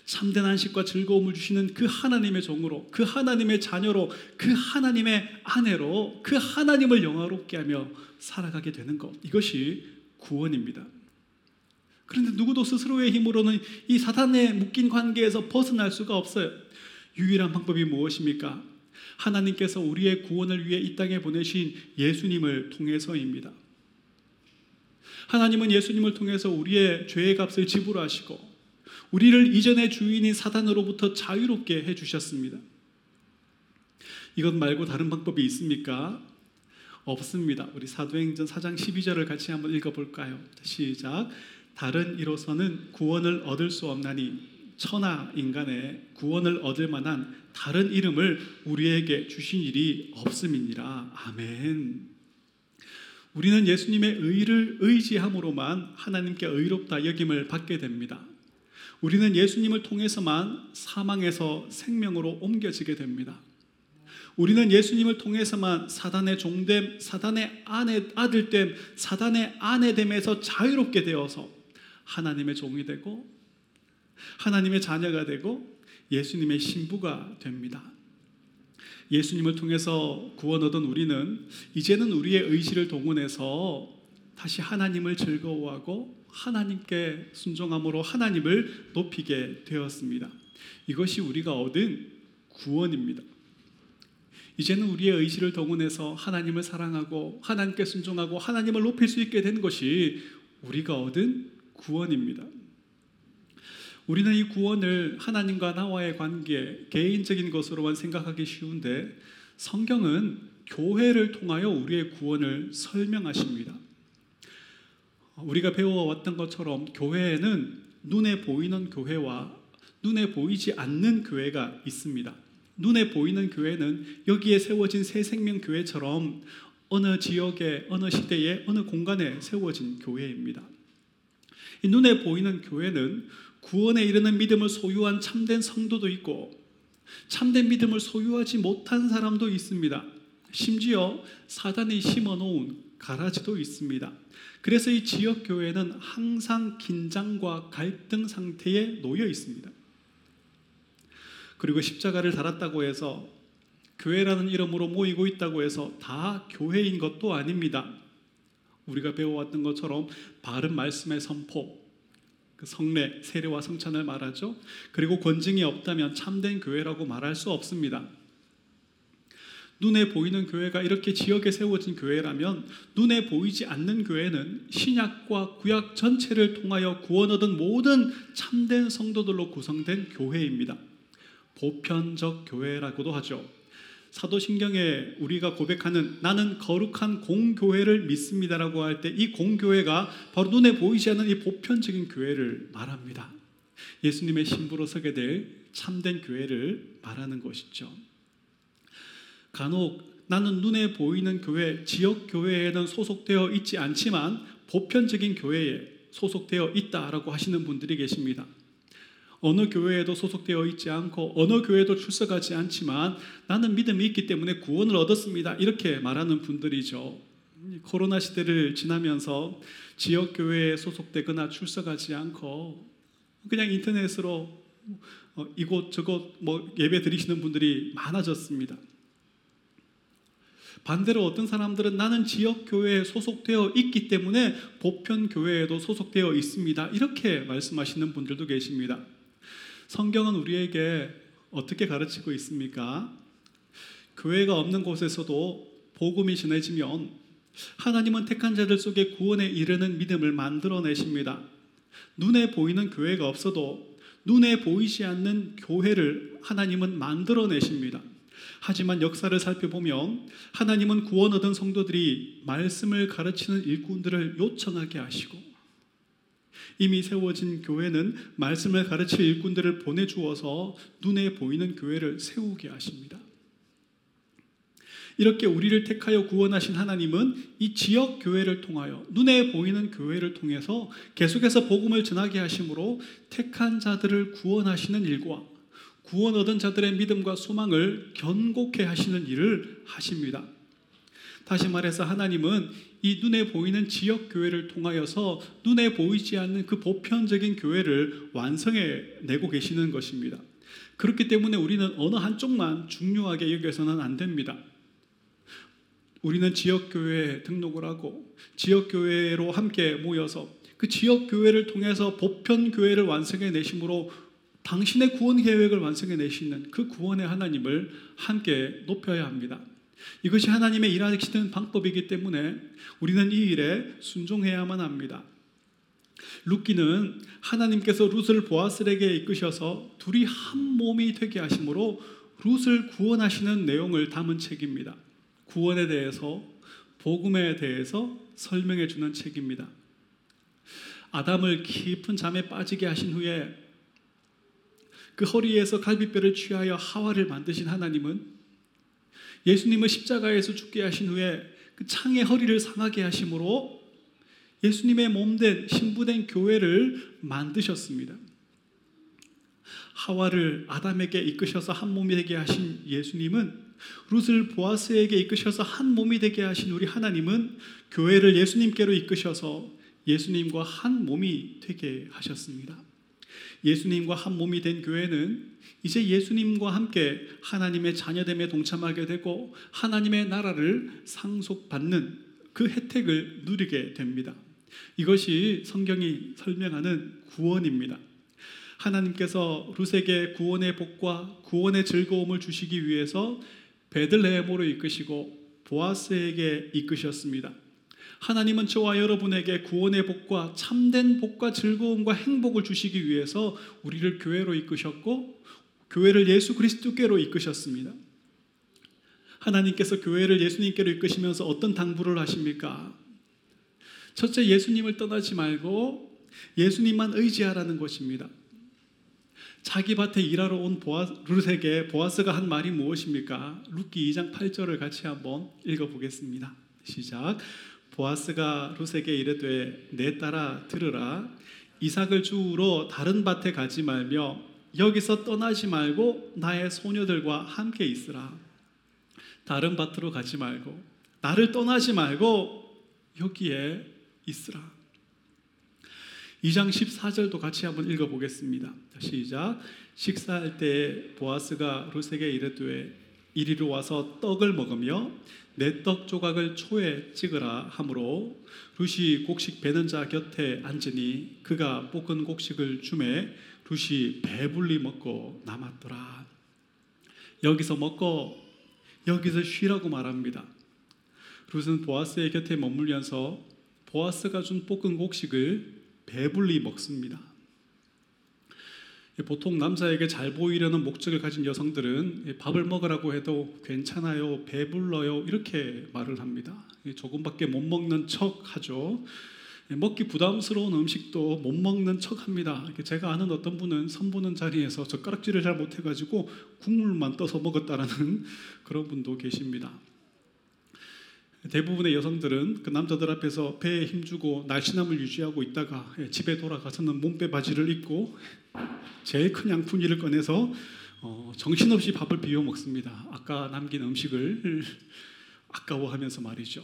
참된 0.06 0.46
안식과 0.46 0.84
즐거움을 0.86 1.34
주시는 1.34 1.74
그 1.74 1.86
하나님의 1.86 2.42
종으로, 2.42 2.88
그 2.92 3.04
하나님의 3.04 3.62
자녀로, 3.62 4.12
그 4.36 4.52
하나님의 4.52 5.30
아내로, 5.44 6.22
그 6.24 6.36
하나님을 6.36 7.04
영화롭게 7.04 7.58
하며 7.58 7.88
살아가게 8.20 8.72
되는 8.72 8.98
것. 8.98 9.14
이것이 9.24 9.86
구원입니다. 10.18 10.86
그런데 12.06 12.32
누구도 12.32 12.64
스스로의 12.64 13.12
힘으로는 13.12 13.60
이 13.88 13.98
사단에 13.98 14.54
묶인 14.54 14.90
관계에서 14.90 15.48
벗어날 15.48 15.92
수가 15.92 16.18
없어요. 16.18 16.52
유일한 17.18 17.52
방법이 17.52 17.86
무엇입니까? 17.86 18.71
하나님께서 19.18 19.80
우리의 19.80 20.24
구원을 20.24 20.68
위해 20.68 20.80
이 20.80 20.96
땅에 20.96 21.22
보내신 21.22 21.76
예수님을 21.98 22.70
통해서입니다. 22.72 23.52
하나님은 25.28 25.72
예수님을 25.72 26.14
통해서 26.14 26.50
우리의 26.50 27.08
죄의 27.08 27.36
값을 27.36 27.68
지불하시고 27.68 28.52
우리를 29.12 29.56
이전의 29.56 29.90
주인인 29.90 30.34
사단으로부터 30.34 31.14
자유롭게 31.14 31.84
해 31.84 31.96
주셨습니다. 31.96 32.58
이것 34.36 34.54
말고 34.54 34.86
다른 34.86 35.10
방법이 35.10 35.44
있습니까? 35.46 36.22
없습니다. 37.04 37.68
우리 37.74 37.88
사도행전 37.88 38.46
4장 38.46 38.78
12절을 38.78 39.28
같이 39.28 39.52
한번 39.52 39.74
읽어 39.74 39.92
볼까요? 39.92 40.40
시작. 40.62 41.30
다른 41.76 42.20
이로서는 42.20 42.92
구원을 42.92 43.44
얻을 43.46 43.72
수 43.72 43.90
없나니 43.90 44.51
천하 44.82 45.32
인간의 45.36 46.08
구원을 46.16 46.62
얻을 46.64 46.88
만한 46.88 47.36
다른 47.54 47.92
이름을 47.92 48.40
우리에게 48.66 49.28
주신 49.28 49.62
일이 49.62 50.12
없음이니라. 50.16 51.12
아멘. 51.14 52.10
우리는 53.36 53.68
예수님의 53.68 54.16
의를 54.20 54.78
의지함으로만 54.80 55.92
하나님께 55.94 56.48
의롭다 56.48 57.06
여김을 57.06 57.48
받게 57.48 57.78
됩니다. 57.78 58.26
우리는 59.02 59.36
예수님을 59.36 59.84
통해서만 59.84 60.70
사망에서 60.74 61.68
생명으로 61.70 62.40
옮겨지게 62.42 62.96
됩니다. 62.96 63.40
우리는 64.36 64.72
예수님을 64.72 65.20
통해서만 65.20 65.90
사단의 65.90 66.40
종됨, 66.40 67.00
사단의 67.00 67.62
아내, 67.66 68.04
아들됨, 68.16 68.74
사단의 68.96 69.58
아내됨에서 69.60 70.40
자유롭게 70.40 71.04
되어서 71.04 71.48
하나님의 72.04 72.56
종이 72.56 72.84
되고 72.84 73.41
하나님의 74.38 74.82
자녀가 74.82 75.26
되고 75.26 75.80
예수님의 76.12 76.60
신부가 76.60 77.38
됩니다. 77.40 77.84
예수님을 79.12 79.56
통해서 79.56 80.34
구원 80.38 80.64
얻은 80.64 80.84
우리는 80.84 81.48
이제는 81.76 82.12
우리의 82.12 82.44
의지를 82.44 82.88
동원해서 82.88 83.90
다시 84.36 84.62
하나님을 84.62 85.18
즐거워하고 85.18 86.26
하나님께 86.30 87.32
순종함으로 87.34 88.02
하나님을 88.02 88.92
높이게 88.94 89.64
되었습니다. 89.66 90.30
이것이 90.88 91.22
우리가 91.22 91.54
얻은 91.54 92.12
구원입니다. 92.50 93.22
이제는 94.58 94.90
우리의 94.90 95.18
의지를 95.18 95.54
동원해서 95.54 96.14
하나님을 96.14 96.64
사랑하고 96.64 97.42
하나님께 97.44 97.84
순종하고 97.84 98.38
하나님을 98.38 98.82
높일 98.82 99.08
수 99.08 99.22
있게 99.22 99.42
된 99.42 99.62
것이 99.62 100.22
우리가 100.62 100.98
얻은 100.98 101.52
구원입니다. 101.74 102.44
우리는 104.12 104.36
이 104.36 104.50
구원을 104.50 105.16
하나님과 105.22 105.72
나와의 105.72 106.18
관계, 106.18 106.86
개인적인 106.90 107.50
것으로만 107.50 107.96
생각하기 107.96 108.46
쉬운데 108.46 109.18
성경은 109.56 110.38
교회를 110.68 111.32
통하여 111.32 111.70
우리의 111.70 112.10
구원을 112.10 112.74
설명하십니다. 112.74 113.74
우리가 115.38 115.72
배워왔던 115.72 116.36
것처럼 116.36 116.88
교회에는 116.88 117.84
눈에 118.04 118.42
보이는 118.42 118.90
교회와 118.90 119.56
눈에 120.04 120.34
보이지 120.34 120.74
않는 120.74 121.24
교회가 121.24 121.82
있습니다. 121.86 122.36
눈에 122.76 123.12
보이는 123.12 123.50
교회는 123.50 124.24
여기에 124.28 124.60
세워진 124.60 125.06
새 125.06 125.24
생명 125.24 125.62
교회처럼 125.62 126.42
어느 126.90 127.18
지역에, 127.18 127.86
어느 127.88 128.10
시대에, 128.10 128.66
어느 128.68 128.84
공간에 128.84 129.40
세워진 129.40 130.00
교회입니다. 130.00 130.62
눈에 131.84 132.24
보이는 132.24 132.62
교회는 132.62 133.28
구원에 133.62 134.04
이르는 134.04 134.38
믿음을 134.38 134.70
소유한 134.70 135.22
참된 135.22 135.62
성도도 135.62 136.08
있고 136.10 136.52
참된 137.28 137.70
믿음을 137.70 138.00
소유하지 138.00 138.60
못한 138.60 139.10
사람도 139.10 139.50
있습니다. 139.50 140.06
심지어 140.52 141.24
사단이 141.48 142.02
심어 142.02 142.36
놓은 142.36 142.92
가라지도 143.00 143.58
있습니다. 143.58 144.12
그래서 144.62 144.92
이 144.92 145.04
지역 145.04 145.44
교회는 145.44 145.94
항상 146.00 146.78
긴장과 146.78 147.70
갈등 147.72 148.28
상태에 148.28 149.02
놓여 149.02 149.26
있습니다. 149.26 149.70
그리고 151.58 151.82
십자가를 151.82 152.32
달았다고 152.32 152.84
해서 152.84 153.28
교회라는 154.00 154.50
이름으로 154.50 154.88
모이고 154.88 155.28
있다고 155.28 155.62
해서 155.62 155.94
다 156.00 156.48
교회인 156.50 156.98
것도 156.98 157.34
아닙니다. 157.34 158.01
우리가 158.86 159.14
배워왔던 159.16 159.64
것처럼 159.64 160.08
바른 160.42 160.76
말씀의 160.76 161.22
선포, 161.22 161.80
그 162.56 162.66
성례, 162.66 163.22
세례와 163.24 163.62
성찬을 163.62 164.04
말하죠. 164.04 164.56
그리고 164.92 165.20
권징이 165.20 165.64
없다면 165.64 166.16
참된 166.16 166.60
교회라고 166.60 167.06
말할 167.06 167.36
수 167.36 167.52
없습니다. 167.52 168.08
눈에 169.80 170.10
보이는 170.10 170.46
교회가 170.46 170.84
이렇게 170.84 171.12
지역에 171.12 171.50
세워진 171.50 171.96
교회라면 171.96 172.68
눈에 172.96 173.26
보이지 173.26 173.66
않는 173.66 174.04
교회는 174.04 174.68
신약과 174.70 175.56
구약 175.56 175.96
전체를 175.96 176.62
통하여 176.62 177.02
구원 177.02 177.32
얻은 177.32 177.58
모든 177.58 178.14
참된 178.36 178.92
성도들로 178.92 179.50
구성된 179.50 180.10
교회입니다. 180.10 180.78
보편적 181.56 182.46
교회라고도 182.48 183.12
하죠. 183.14 183.44
사도신경에 184.12 185.16
우리가 185.20 185.56
고백하는 185.56 186.18
나는 186.22 186.58
거룩한 186.58 187.22
공교회를 187.22 188.06
믿습니다라고 188.08 188.84
할 188.84 189.02
때 189.02 189.10
이 189.16 189.32
공교회가 189.32 190.10
바로 190.34 190.50
눈에 190.50 190.78
보이지 190.78 191.10
않는 191.12 191.30
이 191.30 191.40
보편적인 191.40 192.10
교회를 192.10 192.70
말합니다. 192.74 193.32
예수님의 194.04 194.46
신부로 194.46 194.86
서게 194.86 195.14
될 195.14 195.48
참된 195.74 196.22
교회를 196.22 197.00
말하는 197.02 197.42
것이죠. 197.42 197.90
간혹 199.52 200.12
나는 200.28 200.62
눈에 200.62 200.94
보이는 200.94 201.42
교회, 201.42 201.84
지역 201.84 202.28
교회에는 202.28 202.88
소속되어 202.88 203.52
있지 203.52 203.78
않지만 203.78 204.46
보편적인 204.68 205.36
교회에 205.36 205.88
소속되어 206.12 206.72
있다라고 206.76 207.32
하시는 207.32 207.64
분들이 207.66 207.98
계십니다. 207.98 208.46
어느 209.42 209.70
교회에도 209.70 210.14
소속되어 210.14 210.68
있지 210.68 210.90
않고 210.90 211.34
어느 211.36 211.64
교회도 211.64 211.96
출석하지 211.96 212.54
않지만 212.54 213.18
나는 213.48 213.76
믿음이 213.76 214.06
있기 214.08 214.28
때문에 214.28 214.60
구원을 214.60 214.96
얻었습니다. 214.96 215.56
이렇게 215.56 216.00
말하는 216.00 216.42
분들이죠. 216.42 217.20
코로나 217.84 218.20
시대를 218.20 218.76
지나면서 218.76 219.60
지역 219.98 220.34
교회에 220.34 220.78
소속되거나 220.78 221.50
출석하지 221.50 222.16
않고 222.16 222.88
그냥 223.50 223.72
인터넷으로 223.72 224.62
어, 225.36 225.48
이곳 225.56 225.92
저곳 225.92 226.36
뭐 226.40 226.74
예배 226.78 227.02
드리시는 227.02 227.42
분들이 227.42 227.94
많아졌습니다. 227.96 228.78
반대로 230.84 231.26
어떤 231.26 231.46
사람들은 231.48 231.96
나는 231.96 232.26
지역 232.26 232.66
교회에 232.66 233.04
소속되어 233.04 233.74
있기 233.76 234.08
때문에 234.08 234.56
보편 234.80 235.30
교회에도 235.30 235.80
소속되어 235.80 236.34
있습니다. 236.34 236.88
이렇게 236.88 237.42
말씀하시는 237.42 238.14
분들도 238.14 238.48
계십니다. 238.48 239.00
성경은 239.92 240.36
우리에게 240.36 241.10
어떻게 241.52 241.86
가르치고 241.86 242.32
있습니까? 242.32 243.12
교회가 244.16 244.58
없는 244.58 244.84
곳에서도 244.84 245.70
복음이 245.96 246.38
전해지면 246.38 247.10
하나님은 247.76 248.24
택한 248.24 248.56
자들 248.56 248.78
속에 248.78 249.10
구원에 249.18 249.46
이르는 249.46 249.98
믿음을 249.98 250.32
만들어내십니다. 250.32 251.42
눈에 252.16 252.52
보이는 252.52 252.90
교회가 252.90 253.28
없어도 253.28 253.98
눈에 254.24 254.62
보이지 254.62 255.04
않는 255.04 255.58
교회를 255.58 256.40
하나님은 256.42 256.98
만들어내십니다. 256.98 258.02
하지만 258.62 259.02
역사를 259.02 259.38
살펴보면 259.38 260.30
하나님은 260.54 261.04
구원 261.04 261.34
얻은 261.34 261.54
성도들이 261.54 262.44
말씀을 262.46 263.10
가르치는 263.10 263.66
일꾼들을 263.66 264.38
요청하게 264.40 265.00
하시고 265.00 265.51
이미 266.80 267.04
세워진 267.04 267.62
교회는 267.62 268.16
말씀을 268.36 268.86
가르칠 268.86 269.22
일꾼들을 269.22 269.80
보내주어서 269.80 270.76
눈에 271.02 271.34
보이는 271.36 271.76
교회를 271.76 272.20
세우게 272.20 272.70
하십니다. 272.70 273.20
이렇게 275.18 275.46
우리를 275.46 275.84
택하여 275.84 276.26
구원하신 276.26 276.76
하나님은 276.76 277.36
이 277.60 277.74
지역 277.74 278.20
교회를 278.20 278.62
통하여 278.62 279.04
눈에 279.10 279.52
보이는 279.52 279.92
교회를 279.92 280.34
통해서 280.34 280.90
계속해서 281.16 281.68
복음을 281.68 282.04
전하게 282.04 282.40
하심으로 282.40 283.02
택한 283.30 283.80
자들을 283.80 284.32
구원하시는 284.32 285.04
일과 285.06 285.44
구원 286.04 286.36
얻은 286.36 286.60
자들의 286.60 286.94
믿음과 286.94 287.36
소망을 287.36 288.12
견고케 288.16 288.84
하시는 288.84 289.28
일을 289.28 289.84
하십니다. 289.86 290.44
다시 291.46 291.68
말해서 291.68 292.04
하나님은 292.04 292.70
이 293.02 293.20
눈에 293.22 293.52
보이는 293.52 293.88
지역 293.88 294.30
교회를 294.30 294.68
통하여서 294.68 295.42
눈에 295.66 295.94
보이지 295.94 296.38
않는 296.38 296.66
그 296.66 296.80
보편적인 296.80 297.56
교회를 297.56 298.30
완성해 298.34 299.04
내고 299.22 299.50
계시는 299.50 299.92
것입니다. 299.92 300.38
그렇기 300.98 301.28
때문에 301.28 301.58
우리는 301.58 301.94
어느 301.98 302.16
한쪽만 302.16 302.88
중요하게 302.88 303.54
여겨서는 303.54 304.00
안 304.00 304.18
됩니다. 304.18 304.58
우리는 306.22 306.54
지역교회에 306.54 307.44
등록을 307.44 307.84
하고 307.84 308.36
지역교회로 308.56 309.52
함께 309.52 309.96
모여서 309.96 310.48
그 310.78 310.88
지역교회를 310.88 311.68
통해서 311.68 312.18
보편교회를 312.18 313.04
완성해 313.04 313.50
내심으로 313.52 314.12
당신의 314.64 315.18
구원 315.18 315.42
계획을 315.42 315.80
완성해 315.80 316.16
내시는 316.16 316.70
그 316.70 316.88
구원의 316.88 317.28
하나님을 317.28 317.92
함께 318.16 318.84
높여야 318.86 319.26
합니다. 319.26 319.60
이것이 320.24 320.50
하나님의 320.50 320.94
일하시는 320.94 321.52
방법이기 321.52 322.08
때문에 322.08 322.56
우리는 323.00 323.32
이 323.32 323.36
일에 323.36 323.96
순종해야만 324.00 324.80
합니다. 324.80 325.24
룻기는 326.46 327.22
하나님께서 327.42 328.08
룻을 328.08 328.46
보아스에게 328.46 329.16
이끄셔서 329.18 329.96
둘이 329.98 330.26
한 330.26 330.60
몸이 330.60 331.14
되게 331.14 331.40
하심으로 331.40 332.02
룻을 332.44 332.88
구원하시는 332.88 333.66
내용을 333.66 334.10
담은 334.10 334.38
책입니다. 334.38 334.96
구원에 335.46 335.88
대해서 335.88 336.44
복음에 337.00 337.56
대해서 337.56 338.18
설명해 338.36 338.88
주는 338.88 339.14
책입니다. 339.14 339.68
아담을 341.12 341.64
깊은 341.64 342.16
잠에 342.16 342.48
빠지게 342.48 342.86
하신 342.86 343.14
후에 343.14 343.58
그 345.16 345.26
허리에서 345.26 345.82
갈비뼈를 345.82 346.34
취하여 346.34 346.76
하와를 346.76 347.28
만드신 347.28 347.68
하나님은 347.68 348.41
예수님을 349.46 349.90
십자가에서 349.90 350.56
죽게 350.56 350.82
하신 350.84 351.10
후에 351.10 351.42
그 351.76 351.86
창의 351.88 352.24
허리를 352.24 352.60
상하게 352.60 353.04
하심으로 353.04 353.82
예수님의 354.64 355.10
몸된 355.10 355.68
신부된 355.68 356.28
교회를 356.28 357.18
만드셨습니다. 357.22 358.16
하와를 359.94 360.66
아담에게 360.68 361.22
이끄셔서 361.22 361.74
한 361.74 361.94
몸이 361.94 362.16
되게 362.16 362.36
하신 362.36 362.84
예수님은 362.86 363.72
룻을 364.12 364.50
보아스에게 364.50 365.18
이끄셔서 365.18 365.64
한 365.64 365.94
몸이 365.94 366.20
되게 366.20 366.44
하신 366.44 366.72
우리 366.72 366.86
하나님은 366.86 367.58
교회를 367.92 368.36
예수님께로 368.36 368.94
이끄셔서 368.94 369.72
예수님과 370.08 370.64
한 370.64 371.06
몸이 371.06 371.60
되게 371.62 372.08
하셨습니다. 372.12 372.78
예수님과 373.64 374.16
한 374.16 374.38
몸이 374.38 374.62
된 374.62 374.82
교회는 374.82 375.52
이제 375.84 376.06
예수님과 376.06 376.74
함께 376.74 377.28
하나님의 377.42 377.96
자녀됨에 377.96 378.50
동참하게 378.50 379.06
되고 379.06 379.54
하나님의 379.72 380.28
나라를 380.28 381.02
상속받는 381.06 382.20
그 382.54 382.68
혜택을 382.68 383.44
누리게 383.46 383.94
됩니다. 383.94 384.36
이것이 384.98 385.64
성경이 385.66 386.34
설명하는 386.36 387.22
구원입니다. 387.36 387.98
하나님께서 388.78 389.74
룻에게 389.78 390.34
구원의 390.34 390.76
복과 390.76 391.42
구원의 391.44 391.86
즐거움을 391.86 392.40
주시기 392.40 392.88
위해서 392.88 393.40
베들레헴으로 393.92 394.64
이끄시고 394.64 395.62
보아스에게 395.66 396.72
이끄셨습니다. 396.74 397.54
하나님은 398.22 398.68
저와 398.68 399.00
여러분에게 399.00 399.64
구원의 399.64 400.06
복과 400.06 400.54
참된 400.56 401.20
복과 401.20 401.54
즐거움과 401.54 402.14
행복을 402.14 402.64
주시기 402.64 403.08
위해서 403.08 403.58
우리를 403.82 404.20
교회로 404.20 404.54
이끄셨고 404.54 405.42
교회를 405.90 406.30
예수 406.30 406.54
그리스도께로 406.56 407.18
이끄셨습니다. 407.18 407.92
하나님께서 409.40 410.02
교회를 410.02 410.40
예수님께로 410.40 410.92
이끄시면서 410.92 411.48
어떤 411.48 411.74
당부를 411.74 412.20
하십니까? 412.20 412.96
첫째 414.14 414.46
예수님을 414.46 414.98
떠나지 414.98 415.34
말고 415.34 416.28
예수님만 416.60 417.14
의지하라는 417.16 417.80
것입니다. 417.80 418.30
자기 419.64 419.96
밭에 419.96 420.22
일하러 420.22 420.58
온 420.58 420.80
보아, 420.80 421.08
룻에게 421.26 421.88
보아스가 421.88 422.36
한 422.36 422.48
말이 422.48 422.70
무엇입니까? 422.70 423.64
룻기 423.72 424.12
2장 424.12 424.32
8절을 424.32 424.80
같이 424.80 425.08
한번 425.08 425.50
읽어보겠습니다. 425.66 426.54
시작. 426.84 427.38
보아스가 427.92 428.76
룻에게 428.78 429.16
이르되 429.16 429.90
내 429.92 430.18
딸아 430.18 430.68
들으라 430.68 431.30
이삭을 431.80 432.24
주우러 432.24 432.88
다른 432.90 433.24
밭에 433.24 433.52
가지 433.52 433.84
말며 433.84 434.40
여기서 434.78 435.24
떠나지 435.24 435.68
말고 435.68 436.34
나의 436.36 436.72
소녀들과 436.72 437.44
함께 437.44 437.86
있으라. 437.86 438.34
다른 439.44 439.76
밭으로 439.76 440.12
가지 440.12 440.38
말고 440.38 440.82
나를 441.22 441.52
떠나지 441.52 441.94
말고 441.94 442.62
여기에 443.20 443.86
있으라. 444.26 444.72
2장 446.44 446.70
14절도 446.70 447.40
같이 447.40 447.66
한번 447.66 447.90
읽어보겠습니다. 447.90 448.72
시작. 449.00 449.60
식사할 449.96 450.58
때 450.58 451.14
보아스가 451.16 451.92
룻에게 451.94 452.30
이르되 452.32 452.98
이리로 453.34 453.70
와서 453.70 454.18
떡을 454.22 454.54
먹으며 454.54 455.12
내 455.56 455.84
떡 455.84 456.08
조각을 456.08 456.56
초에 456.56 457.14
찍으라 457.14 457.68
하므로 457.70 458.40
룻이 458.78 459.24
곡식 459.24 459.62
베는 459.62 459.88
자 459.88 460.08
곁에 460.08 460.62
앉으니 460.64 461.40
그가 461.44 461.92
볶은 461.92 462.24
곡식을 462.24 462.82
주매 462.82 463.34
룻이 463.70 464.22
배불리 464.22 464.80
먹고 464.80 465.42
남았더라. 465.46 466.26
여기서 467.44 467.76
먹고 467.76 468.38
여기서 469.08 469.44
쉬라고 469.44 469.90
말합니다. 469.90 470.46
룻은 471.54 471.82
보아스의 471.82 472.32
곁에 472.32 472.56
머물면서 472.56 473.44
보아스가 473.88 474.42
준 474.42 474.66
볶은 474.66 474.98
곡식을 474.98 475.82
배불리 476.06 476.60
먹습니다. 476.62 477.31
보통 479.26 479.58
남자에게 479.58 480.08
잘 480.08 480.34
보이려는 480.34 480.84
목적을 480.84 481.20
가진 481.20 481.46
여성들은 481.46 482.38
밥을 482.40 482.64
먹으라고 482.66 483.14
해도 483.14 483.54
괜찮아요, 483.64 484.46
배불러요 484.46 485.24
이렇게 485.28 485.88
말을 485.94 486.20
합니다. 486.20 486.54
조금밖에 486.96 487.46
못 487.46 487.62
먹는 487.62 488.08
척 488.08 488.42
하죠. 488.44 489.04
먹기 489.70 490.08
부담스러운 490.08 490.74
음식도 490.74 491.38
못 491.38 491.54
먹는 491.54 492.00
척 492.00 492.28
합니다. 492.28 492.66
제가 492.84 493.14
아는 493.14 493.32
어떤 493.32 493.58
분은 493.58 493.88
선보는 493.88 494.36
자리에서 494.36 494.86
젓가락질을 494.86 495.44
잘 495.44 495.56
못해가지고 495.56 496.30
국물만 496.60 497.16
떠서 497.16 497.40
먹었다라는 497.40 498.26
그런 498.66 498.88
분도 498.88 499.18
계십니다. 499.18 499.72
대부분의 501.50 501.96
여성들은 501.96 502.62
그 502.62 502.70
남자들 502.70 503.10
앞에서 503.10 503.58
배에 503.58 503.86
힘주고 503.86 504.46
날씬함을 504.48 505.00
유지하고 505.00 505.42
있다가 505.42 505.96
예, 506.00 506.10
집에 506.12 506.38
돌아가서는 506.38 507.02
몸빼 507.02 507.32
바지를 507.32 507.70
입고 507.70 508.16
제일 509.04 509.32
큰 509.34 509.50
양푼이를 509.50 509.98
꺼내서 509.98 510.54
어, 511.02 511.32
정신없이 511.36 511.94
밥을 511.94 512.22
비워 512.22 512.44
먹습니다. 512.44 513.08
아까 513.10 513.50
남긴 513.52 513.82
음식을 513.82 514.64
아까워하면서 515.50 516.22
말이죠. 516.22 516.64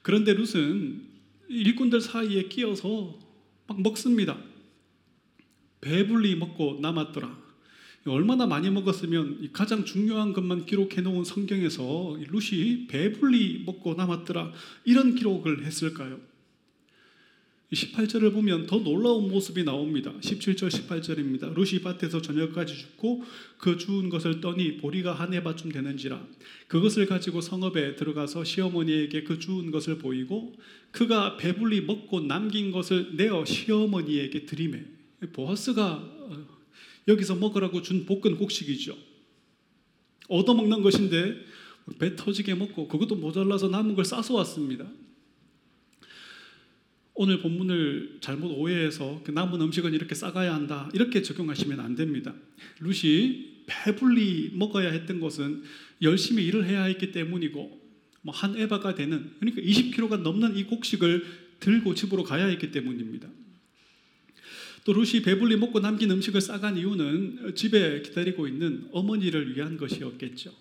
그런데 0.00 0.32
룻은 0.32 1.02
일꾼들 1.48 2.00
사이에 2.00 2.44
끼어서 2.44 3.18
막 3.66 3.82
먹습니다. 3.82 4.38
배불리 5.82 6.36
먹고 6.36 6.78
남았더라. 6.80 7.45
얼마나 8.06 8.46
많이 8.46 8.70
먹었으면 8.70 9.50
가장 9.52 9.84
중요한 9.84 10.32
것만 10.32 10.66
기록해 10.66 11.00
놓은 11.00 11.24
성경에서 11.24 12.18
룻이 12.28 12.86
배불리 12.86 13.64
먹고 13.66 13.94
남았더라 13.94 14.52
이런 14.84 15.14
기록을 15.14 15.64
했을까요? 15.64 16.18
18절을 17.72 18.32
보면 18.32 18.66
더 18.66 18.78
놀라운 18.78 19.28
모습이 19.28 19.64
나옵니다. 19.64 20.12
17절 20.20 20.68
18절입니다. 20.70 21.52
룻이 21.52 21.82
밭에서 21.82 22.22
저녁까지 22.22 22.76
죽고 22.76 23.24
그 23.58 23.76
주운 23.76 24.08
것을 24.08 24.40
떠니 24.40 24.76
보리가 24.76 25.12
한 25.12 25.34
해바쯤 25.34 25.72
되는지라 25.72 26.24
그것을 26.68 27.06
가지고 27.06 27.40
성읍에 27.40 27.96
들어가서 27.96 28.44
시어머니에게 28.44 29.24
그 29.24 29.40
주운 29.40 29.72
것을 29.72 29.98
보이고 29.98 30.54
그가 30.92 31.36
배불리 31.36 31.80
먹고 31.82 32.20
남긴 32.20 32.70
것을 32.70 33.16
내어 33.16 33.44
시어머니에게 33.44 34.46
드리매 34.46 34.84
보아스가 35.32 35.94
어, 35.94 36.55
여기서 37.08 37.36
먹으라고 37.36 37.82
준 37.82 38.04
볶은 38.06 38.36
곡식이죠. 38.36 38.96
얻어먹는 40.28 40.82
것인데 40.82 41.36
배 41.98 42.16
터지게 42.16 42.54
먹고 42.54 42.88
그것도 42.88 43.16
모자라서 43.16 43.68
남은 43.68 43.94
걸 43.94 44.04
싸서 44.04 44.34
왔습니다. 44.34 44.90
오늘 47.14 47.40
본문을 47.40 48.18
잘못 48.20 48.48
오해해서 48.48 49.22
그 49.24 49.30
남은 49.30 49.60
음식은 49.60 49.94
이렇게 49.94 50.14
싸가야 50.14 50.54
한다 50.54 50.90
이렇게 50.92 51.22
적용하시면 51.22 51.80
안 51.80 51.94
됩니다. 51.94 52.34
루시 52.80 53.64
배불리 53.66 54.50
먹어야 54.54 54.90
했던 54.90 55.20
것은 55.20 55.62
열심히 56.02 56.44
일을 56.44 56.66
해야 56.66 56.84
했기 56.84 57.12
때문이고 57.12 57.86
뭐 58.26 58.34
한 58.34 58.56
에바가 58.56 58.96
되는 58.96 59.30
그러니까 59.38 59.62
20kg가 59.62 60.20
넘는 60.20 60.56
이 60.56 60.64
곡식을 60.64 61.24
들고 61.60 61.94
집으로 61.94 62.24
가야 62.24 62.46
했기 62.46 62.72
때문입니다. 62.72 63.28
또 64.86 64.92
루시 64.92 65.22
배불리 65.22 65.56
먹고 65.56 65.80
남긴 65.80 66.12
음식을 66.12 66.40
싸간 66.40 66.78
이유는 66.78 67.54
집에 67.56 68.02
기다리고 68.02 68.46
있는 68.46 68.88
어머니를 68.92 69.56
위한 69.56 69.76
것이었겠죠. 69.76 70.52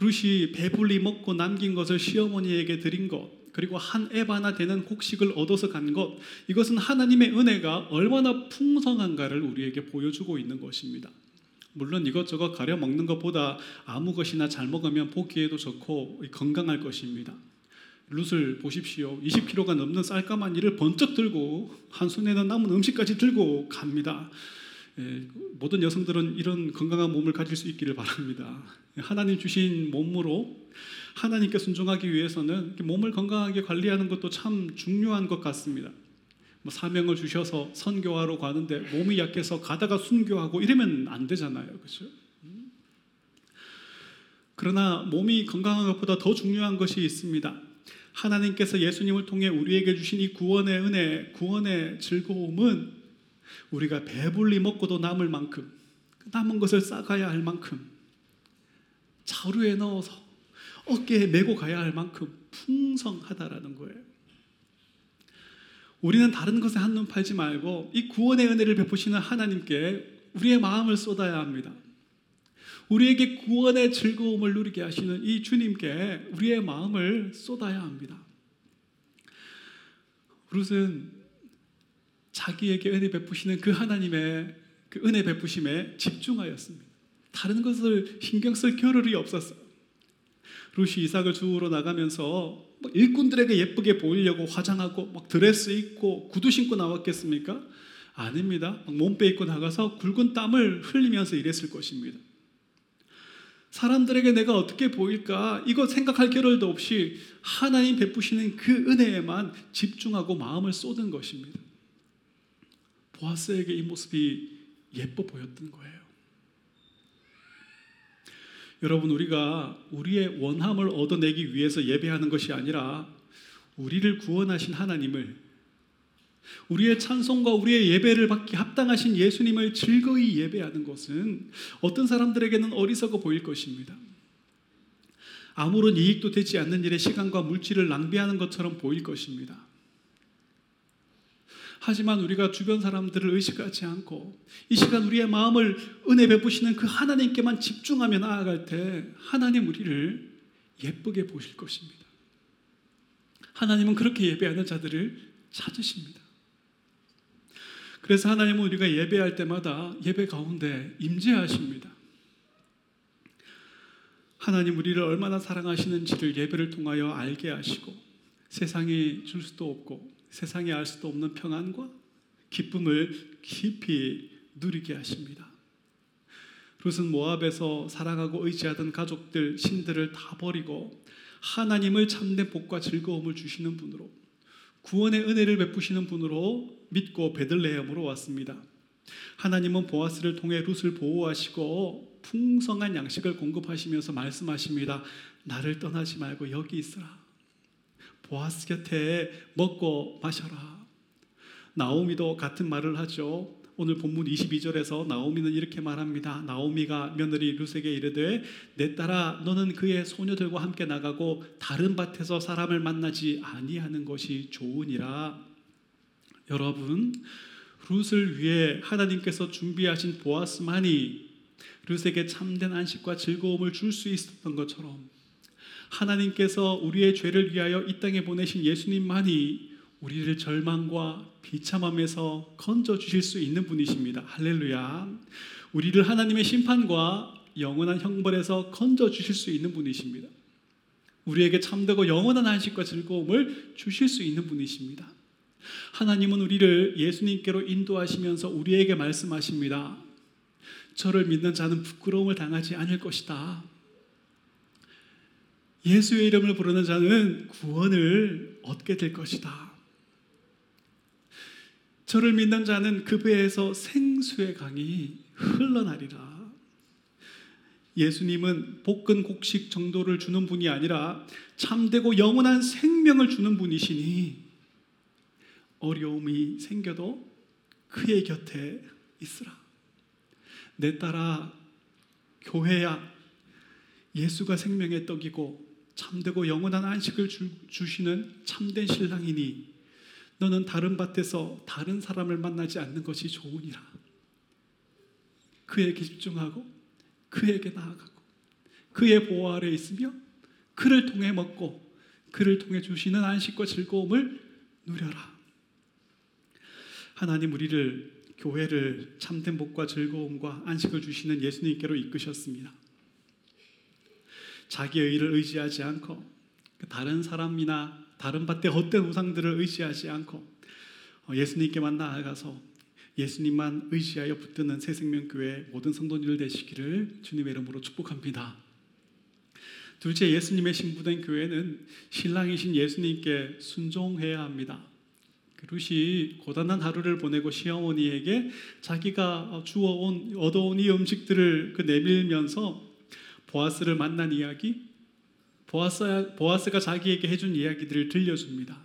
루시 0.00 0.52
배불리 0.54 0.98
먹고 0.98 1.32
남긴 1.32 1.74
것을 1.74 1.98
시어머니에게 1.98 2.78
드린 2.80 3.08
것 3.08 3.30
그리고 3.52 3.78
한 3.78 4.10
에바나 4.12 4.54
되는 4.54 4.84
곡식을 4.84 5.32
얻어서 5.34 5.70
간 5.70 5.94
것, 5.94 6.18
이것은 6.48 6.76
하나님의 6.76 7.36
은혜가 7.36 7.88
얼마나 7.90 8.48
풍성한가를 8.48 9.40
우리에게 9.40 9.86
보여주고 9.86 10.38
있는 10.38 10.60
것입니다. 10.60 11.10
물론 11.72 12.06
이것저것 12.06 12.52
가려 12.52 12.76
먹는 12.76 13.06
것보다 13.06 13.58
아무 13.86 14.14
것이나 14.14 14.48
잘 14.48 14.68
먹으면 14.68 15.08
보기에도 15.08 15.56
좋고 15.56 16.22
건강할 16.32 16.80
것입니다. 16.80 17.34
룻을 18.10 18.58
보십시오. 18.58 19.20
20kg가 19.20 19.74
넘는 19.74 20.02
쌀까만 20.02 20.56
이를 20.56 20.76
번쩍 20.76 21.14
들고 21.14 21.74
한 21.90 22.08
손에는 22.08 22.48
남은 22.48 22.70
음식까지 22.70 23.18
들고 23.18 23.68
갑니다. 23.68 24.30
예, 24.98 25.28
모든 25.58 25.82
여성들은 25.82 26.36
이런 26.36 26.72
건강한 26.72 27.12
몸을 27.12 27.32
가질 27.32 27.56
수 27.56 27.68
있기를 27.68 27.94
바랍니다. 27.94 28.62
하나님 28.96 29.38
주신 29.38 29.90
몸으로 29.90 30.56
하나님께 31.14 31.58
순종하기 31.58 32.12
위해서는 32.12 32.76
몸을 32.82 33.12
건강하게 33.12 33.62
관리하는 33.62 34.08
것도 34.08 34.30
참 34.30 34.74
중요한 34.74 35.28
것 35.28 35.40
같습니다. 35.40 35.90
뭐 36.62 36.72
사명을 36.72 37.16
주셔서 37.16 37.70
선교하러 37.72 38.38
가는데 38.38 38.80
몸이 38.92 39.18
약해서 39.18 39.60
가다가 39.60 39.96
순교하고 39.96 40.60
이러면 40.60 41.06
안 41.08 41.26
되잖아요. 41.26 41.66
그렇죠? 41.66 42.06
그러나 44.56 45.04
몸이 45.04 45.46
건강한 45.46 45.86
것보다 45.86 46.18
더 46.18 46.34
중요한 46.34 46.76
것이 46.76 47.02
있습니다. 47.02 47.69
하나님께서 48.12 48.78
예수님을 48.78 49.26
통해 49.26 49.48
우리에게 49.48 49.94
주신 49.96 50.20
이 50.20 50.32
구원의 50.32 50.80
은혜, 50.80 51.32
구원의 51.34 52.00
즐거움은 52.00 52.92
우리가 53.70 54.04
배불리 54.04 54.60
먹고도 54.60 54.98
남을 54.98 55.28
만큼 55.28 55.72
남은 56.32 56.58
것을 56.58 56.80
싸가야 56.80 57.28
할 57.28 57.40
만큼 57.40 57.90
자루에 59.24 59.74
넣어서 59.76 60.12
어깨에 60.86 61.28
메고 61.28 61.54
가야 61.54 61.80
할 61.80 61.92
만큼 61.92 62.32
풍성하다라는 62.50 63.76
거예요. 63.76 64.10
우리는 66.00 66.30
다른 66.30 66.60
것에 66.60 66.78
한눈 66.78 67.06
팔지 67.06 67.34
말고 67.34 67.92
이 67.94 68.08
구원의 68.08 68.46
은혜를 68.46 68.74
베푸시는 68.74 69.18
하나님께 69.18 70.30
우리의 70.34 70.58
마음을 70.58 70.96
쏟아야 70.96 71.38
합니다. 71.38 71.70
우리에게 72.90 73.36
구원의 73.36 73.92
즐거움을 73.92 74.52
누리게 74.52 74.82
하시는 74.82 75.22
이 75.24 75.42
주님께 75.42 76.30
우리의 76.32 76.62
마음을 76.62 77.32
쏟아야 77.32 77.80
합니다. 77.80 78.20
룻은 80.50 81.12
자기에게 82.32 82.90
은혜 82.90 83.10
베푸시는 83.10 83.60
그 83.60 83.70
하나님의 83.70 84.56
그 84.88 85.00
은혜 85.04 85.22
베푸심에 85.22 85.96
집중하였습니다. 85.98 86.84
다른 87.30 87.62
것을 87.62 88.18
신경 88.20 88.54
쓸 88.54 88.74
겨를이 88.76 89.14
없었어요. 89.14 89.58
룻이 90.76 91.04
이삭을 91.04 91.32
주우러 91.32 91.68
나가면서 91.68 92.66
일꾼들에게 92.92 93.56
예쁘게 93.56 93.98
보이려고 93.98 94.46
화장하고 94.46 95.06
막 95.06 95.28
드레스 95.28 95.70
입고 95.70 96.28
구두 96.30 96.50
신고 96.50 96.74
나왔겠습니까? 96.74 97.62
아닙니다. 98.14 98.82
몸빼 98.86 99.28
입고 99.28 99.44
나가서 99.44 99.98
굵은 99.98 100.32
땀을 100.32 100.82
흘리면서 100.82 101.36
일했을 101.36 101.70
것입니다. 101.70 102.18
사람들에게 103.70 104.32
내가 104.32 104.56
어떻게 104.56 104.90
보일까 104.90 105.64
이거 105.66 105.86
생각할 105.86 106.30
겨를도 106.30 106.68
없이 106.68 107.18
하나님 107.40 107.96
베푸시는 107.96 108.56
그 108.56 108.90
은혜에만 108.90 109.52
집중하고 109.72 110.34
마음을 110.34 110.72
쏟은 110.72 111.10
것입니다. 111.10 111.58
보아스에게 113.12 113.74
이 113.74 113.82
모습이 113.82 114.58
예뻐 114.96 115.24
보였던 115.24 115.70
거예요. 115.70 116.00
여러분 118.82 119.10
우리가 119.10 119.78
우리의 119.90 120.40
원함을 120.40 120.88
얻어내기 120.88 121.54
위해서 121.54 121.84
예배하는 121.84 122.28
것이 122.30 122.52
아니라 122.52 123.06
우리를 123.76 124.18
구원하신 124.18 124.74
하나님을 124.74 125.36
우리의 126.68 126.98
찬송과 126.98 127.54
우리의 127.54 127.88
예배를 127.90 128.28
받기 128.28 128.56
합당하신 128.56 129.16
예수님을 129.16 129.74
즐거이 129.74 130.36
예배하는 130.38 130.84
것은 130.84 131.50
어떤 131.80 132.06
사람들에게는 132.06 132.72
어리석어 132.72 133.20
보일 133.20 133.42
것입니다. 133.42 133.96
아무런 135.54 135.96
이익도 135.96 136.30
되지 136.30 136.58
않는 136.58 136.84
일에 136.84 136.96
시간과 136.96 137.42
물질을 137.42 137.88
낭비하는 137.88 138.38
것처럼 138.38 138.78
보일 138.78 139.02
것입니다. 139.02 139.66
하지만 141.80 142.20
우리가 142.20 142.52
주변 142.52 142.80
사람들을 142.80 143.30
의식하지 143.30 143.86
않고 143.86 144.38
이 144.68 144.76
시간 144.76 145.04
우리의 145.04 145.26
마음을 145.28 145.76
은혜 146.10 146.26
베푸시는 146.26 146.76
그 146.76 146.86
하나님께만 146.86 147.58
집중하며 147.58 148.18
나아갈 148.18 148.66
때 148.66 149.06
하나님 149.16 149.66
우리를 149.66 150.30
예쁘게 150.84 151.26
보실 151.26 151.56
것입니다. 151.56 152.04
하나님은 153.54 153.94
그렇게 153.94 154.26
예배하는 154.26 154.66
자들을 154.66 155.30
찾으십니다. 155.50 156.19
그래서 158.10 158.28
하나님은 158.28 158.64
우리가 158.64 158.90
예배할 158.90 159.36
때마다 159.36 159.94
예배 160.04 160.26
가운데 160.26 160.96
임재하십니다. 160.98 161.88
하나님 164.36 164.76
우리를 164.78 165.00
얼마나 165.00 165.38
사랑하시는지를 165.38 166.36
예배를 166.36 166.70
통하여 166.70 167.12
알게 167.12 167.50
하시고 167.50 167.94
세상이 168.48 169.26
줄 169.26 169.40
수도 169.44 169.70
없고 169.70 170.12
세상에 170.30 170.72
알 170.72 170.86
수도 170.86 171.06
없는 171.06 171.34
평안과 171.34 171.88
기쁨을 172.50 173.38
깊이 173.42 174.30
누리게 174.56 174.94
하십니다. 174.94 175.48
룻은 176.82 177.12
모압에서 177.12 177.88
사랑하고 177.88 178.44
의지하던 178.44 178.90
가족들, 178.90 179.56
신들을 179.56 180.10
다 180.10 180.36
버리고 180.36 181.00
하나님을 181.42 182.08
참된 182.08 182.50
복과 182.50 182.80
즐거움을 182.80 183.36
주시는 183.36 183.76
분으로 183.76 184.10
구원의 184.82 185.20
은혜를 185.28 185.58
베푸시는 185.58 186.08
분으로 186.08 186.79
믿고 186.90 187.32
베들레헴으로 187.32 188.02
왔습니다. 188.04 188.56
하나님은 189.36 189.86
보아스를 189.86 190.36
통해 190.36 190.60
룻을 190.60 190.94
보호하시고 190.94 192.20
풍성한 192.22 192.94
양식을 192.94 193.36
공급하시면서 193.36 194.12
말씀하십니다. 194.12 195.02
나를 195.44 195.78
떠나지 195.78 196.18
말고 196.18 196.50
여기 196.50 196.78
있으라. 196.78 197.18
보아스 198.22 198.66
곁에 198.66 199.30
먹고 199.54 200.20
마셔라. 200.22 200.86
나오미도 201.74 202.36
같은 202.36 202.68
말을 202.68 202.98
하죠. 202.98 203.56
오늘 203.76 203.96
본문 203.96 204.26
22절에서 204.26 205.06
나오미는 205.06 205.52
이렇게 205.52 205.80
말합니다. 205.80 206.42
나오미가 206.42 207.14
며느리 207.16 207.56
룻에게 207.56 207.90
이르되 207.90 208.42
내 208.74 208.94
딸아 208.94 209.40
너는 209.44 209.74
그의 209.74 210.04
소녀들과 210.04 210.60
함께 210.60 210.84
나가고 210.84 211.44
다른 211.58 211.96
밭에서 211.96 212.40
사람을 212.40 212.80
만나지 212.80 213.40
아니하는 213.42 214.04
것이 214.04 214.50
좋으니라. 214.50 215.49
여러분 216.50 217.14
룻을 217.88 218.38
위해 218.38 218.80
하나님께서 218.82 219.50
준비하신 219.50 220.18
보아스만이 220.18 221.30
룻에게 221.86 222.26
참된 222.26 222.72
안식과 222.72 223.16
즐거움을 223.16 223.72
줄 223.72 223.92
수 223.92 224.08
있었던 224.08 224.54
것처럼 224.54 225.08
하나님께서 225.90 226.74
우리의 226.74 227.14
죄를 227.14 227.52
위하여 227.52 227.82
이 227.82 227.98
땅에 227.98 228.24
보내신 228.24 228.64
예수님만이 228.64 229.70
우리를 230.00 230.38
절망과 230.38 231.28
비참함에서 231.42 232.54
건져 232.56 232.98
주실 232.98 233.22
수 233.22 233.38
있는 233.40 233.66
분이십니다. 233.66 234.22
할렐루야. 234.26 235.08
우리를 235.72 236.08
하나님의 236.08 236.44
심판과 236.44 237.34
영원한 237.58 238.00
형벌에서 238.00 238.70
건져 238.70 239.10
주실 239.10 239.34
수 239.34 239.50
있는 239.50 239.72
분이십니다. 239.72 240.28
우리에게 241.24 241.60
참되고 241.60 242.06
영원한 242.06 242.46
안식과 242.46 242.84
즐거움을 242.84 243.74
주실 243.76 244.08
수 244.08 244.22
있는 244.22 244.46
분이십니다. 244.46 245.06
하나님은 245.92 246.40
우리를 246.40 246.94
예수님께로 246.96 247.62
인도하시면서 247.62 248.48
우리에게 248.48 248.94
말씀하십니다. 248.94 249.96
저를 250.94 251.26
믿는 251.26 251.54
자는 251.54 251.82
부끄러움을 251.82 252.34
당하지 252.34 252.76
않을 252.76 252.98
것이다. 252.98 253.64
예수의 255.86 256.26
이름을 256.26 256.56
부르는 256.56 256.84
자는 256.84 257.48
구원을 257.48 258.60
얻게 258.62 258.96
될 258.96 259.12
것이다. 259.12 259.70
저를 262.06 262.32
믿는 262.32 262.64
자는 262.64 263.04
그 263.04 263.18
배에서 263.18 263.72
생수의 263.72 264.54
강이 264.54 265.18
흘러나리라. 265.34 266.50
예수님은 267.96 268.82
볶은 268.82 269.22
곡식 269.22 269.70
정도를 269.70 270.18
주는 270.18 270.46
분이 270.46 270.68
아니라 270.68 271.24
참되고 271.56 272.18
영원한 272.18 272.62
생명을 272.62 273.30
주는 273.30 273.56
분이시니 273.56 274.49
어려움이 275.80 276.60
생겨도 276.60 277.28
그의 277.88 278.24
곁에 278.24 278.84
있으라. 279.20 279.58
내 280.76 280.98
딸아, 280.98 281.52
교회야, 282.42 283.12
예수가 284.14 284.56
생명의 284.56 285.06
떡이고 285.06 285.68
참되고 285.94 286.46
영원한 286.48 286.84
안식을 286.84 287.28
주, 287.28 287.50
주시는 287.68 288.42
참된 288.44 288.86
신랑이니 288.86 289.74
너는 290.38 290.64
다른 290.64 290.96
밭에서 290.96 291.62
다른 291.66 292.00
사람을 292.00 292.38
만나지 292.38 292.78
않는 292.78 293.02
것이 293.02 293.28
좋으니라. 293.28 293.80
그에게 295.66 296.02
집중하고 296.02 296.66
그에게 297.28 297.70
나아가고 297.70 298.20
그의 298.92 299.28
보호 299.28 299.52
아래 299.52 299.68
있으며 299.68 300.12
그를 300.74 301.06
통해 301.06 301.30
먹고 301.32 301.94
그를 302.32 302.58
통해 302.58 302.80
주시는 302.80 303.22
안식과 303.22 303.66
즐거움을 303.66 304.40
누려라. 304.86 305.39
하나님 307.20 307.52
우리를 307.52 308.10
교회를 308.38 309.16
참된 309.18 309.58
복과 309.58 309.86
즐거움과 309.86 310.62
안식을 310.64 311.02
주시는 311.02 311.42
예수님께로 311.42 311.94
이끄셨습니다. 311.94 312.72
자기의 314.68 315.10
의를 315.10 315.34
의지하지 315.34 315.82
않고 315.82 316.24
다른 316.88 317.22
사람이나 317.22 318.06
다른 318.16 318.46
밭의 318.46 318.72
헛된 318.72 319.04
우상들을 319.04 319.60
의지하지 319.60 320.08
않고 320.08 320.50
예수님께만 321.30 321.98
나아가서 321.98 322.58
예수님만 323.18 323.90
의지하여 323.92 324.38
붙드는 324.38 324.80
새 324.80 324.94
생명교회 324.94 325.66
모든 325.72 325.92
성도님들 325.92 326.38
되시기를 326.38 327.18
주님의 327.20 327.50
이름으로 327.50 327.82
축복합니다. 327.82 328.56
둘째, 329.98 330.30
예수님의 330.30 330.72
신부된 330.72 331.20
교회는 331.20 331.86
신랑이신 332.08 332.74
예수님께 332.74 333.58
순종해야 333.58 334.40
합니다. 334.40 334.88
루시 335.68 336.38
고단한 336.40 336.80
하루를 336.80 337.18
보내고 337.18 337.50
시어머니에게 337.50 338.50
자기가 338.80 339.62
주워온 339.64 340.34
얻어온 340.36 340.80
이 340.80 340.90
음식들을 340.90 341.74
그 341.74 341.82
내밀면서 341.82 342.90
보아스를 343.46 343.96
만난 343.96 344.32
이야기, 344.32 344.82
보아스, 345.66 346.34
보아스가 346.36 346.80
자기에게 346.80 347.28
해준 347.28 347.54
이야기들을 347.54 348.08
들려줍니다. 348.08 348.76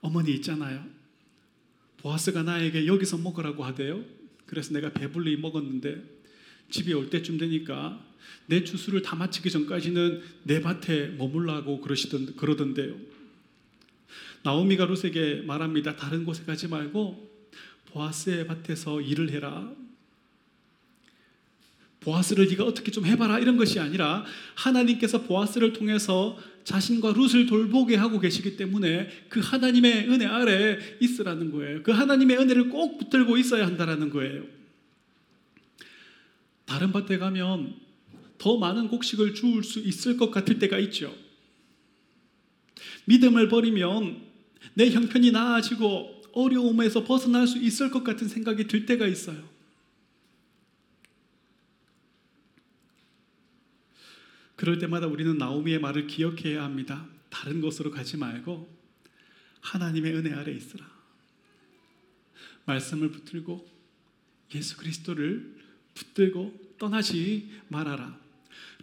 어머니 0.00 0.32
있잖아요. 0.34 0.84
보아스가 1.98 2.42
나에게 2.42 2.86
여기서 2.86 3.18
먹으라고 3.18 3.64
하대요. 3.64 4.04
그래서 4.46 4.72
내가 4.74 4.92
배불리 4.92 5.36
먹었는데 5.36 6.02
집에 6.70 6.92
올 6.92 7.10
때쯤 7.10 7.38
되니까 7.38 8.04
내 8.46 8.64
주수를 8.64 9.02
다 9.02 9.14
마치기 9.16 9.50
전까지는 9.50 10.22
내 10.44 10.60
밭에 10.60 11.14
머물라고 11.18 11.80
그러시던 11.80 12.36
그러던데요. 12.36 13.11
나오미가 14.42 14.86
룻에게 14.86 15.42
말합니다. 15.46 15.96
다른 15.96 16.24
곳에 16.24 16.44
가지 16.44 16.68
말고 16.68 17.30
보아스의 17.86 18.46
밭에서 18.46 19.00
일을 19.00 19.30
해라. 19.30 19.72
보아스를 22.00 22.48
네가 22.48 22.64
어떻게 22.64 22.90
좀 22.90 23.06
해봐라 23.06 23.38
이런 23.38 23.56
것이 23.56 23.78
아니라 23.78 24.24
하나님께서 24.56 25.22
보아스를 25.22 25.72
통해서 25.72 26.36
자신과 26.64 27.12
룻을 27.12 27.46
돌보게 27.46 27.96
하고 27.96 28.18
계시기 28.18 28.56
때문에 28.56 29.08
그 29.28 29.40
하나님의 29.40 30.08
은혜 30.08 30.26
아래 30.26 30.78
있으라는 31.00 31.52
거예요. 31.52 31.82
그 31.82 31.92
하나님의 31.92 32.38
은혜를 32.38 32.70
꼭 32.70 32.98
붙들고 32.98 33.36
있어야 33.36 33.66
한다라는 33.66 34.10
거예요. 34.10 34.44
다른 36.64 36.90
밭에 36.92 37.18
가면 37.18 37.74
더 38.38 38.56
많은 38.56 38.88
곡식을 38.88 39.34
주울 39.34 39.62
수 39.62 39.78
있을 39.78 40.16
것 40.16 40.30
같을 40.30 40.58
때가 40.58 40.78
있죠. 40.78 41.14
믿음을 43.04 43.48
버리면 43.48 44.31
내 44.74 44.90
형편이 44.90 45.32
나아지고 45.32 46.22
어려움에서 46.32 47.04
벗어날 47.04 47.46
수 47.46 47.58
있을 47.58 47.90
것 47.90 48.04
같은 48.04 48.28
생각이 48.28 48.66
들 48.66 48.86
때가 48.86 49.06
있어요. 49.06 49.50
그럴 54.56 54.78
때마다 54.78 55.06
우리는 55.06 55.36
나오미의 55.38 55.80
말을 55.80 56.06
기억해야 56.06 56.62
합니다. 56.62 57.08
다른 57.30 57.60
곳으로 57.60 57.90
가지 57.90 58.16
말고 58.16 58.72
하나님의 59.60 60.14
은혜 60.14 60.32
아래 60.32 60.52
있으라. 60.52 60.88
말씀을 62.64 63.10
붙들고 63.10 63.68
예수 64.54 64.76
그리스도를 64.76 65.56
붙들고 65.94 66.74
떠나지 66.78 67.50
말아라. 67.68 68.18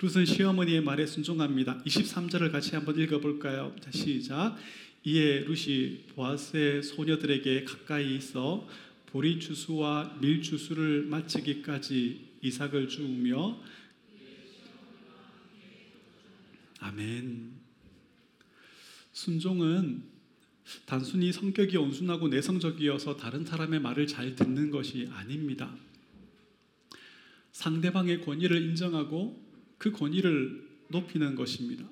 룻은 0.01 0.25
시어머니의 0.25 0.81
말에 0.81 1.05
순종합니다. 1.05 1.81
23절을 1.83 2.51
같이 2.51 2.75
한번 2.75 2.97
읽어볼까요? 2.97 3.75
자, 3.81 3.91
시작. 3.91 4.57
이에 5.03 5.39
룻이 5.39 6.05
보아스의 6.09 6.83
소녀들에게 6.83 7.63
가까이 7.63 8.15
있어 8.15 8.67
보리 9.07 9.39
주수와 9.39 10.17
밀 10.21 10.41
주수를 10.41 11.03
마치기까지 11.03 12.29
이삭을 12.41 12.87
주우며 12.89 13.59
아멘. 16.79 17.51
순종은 19.11 20.03
단순히 20.85 21.31
성격이 21.33 21.75
온순하고 21.77 22.27
내성적이어서 22.27 23.17
다른 23.17 23.43
사람의 23.45 23.81
말을 23.81 24.07
잘 24.07 24.35
듣는 24.35 24.69
것이 24.69 25.09
아닙니다. 25.11 25.75
상대방의 27.51 28.21
권위를 28.21 28.61
인정하고 28.61 29.43
그 29.77 29.91
권위를 29.91 30.69
높이는 30.89 31.35
것입니다. 31.35 31.85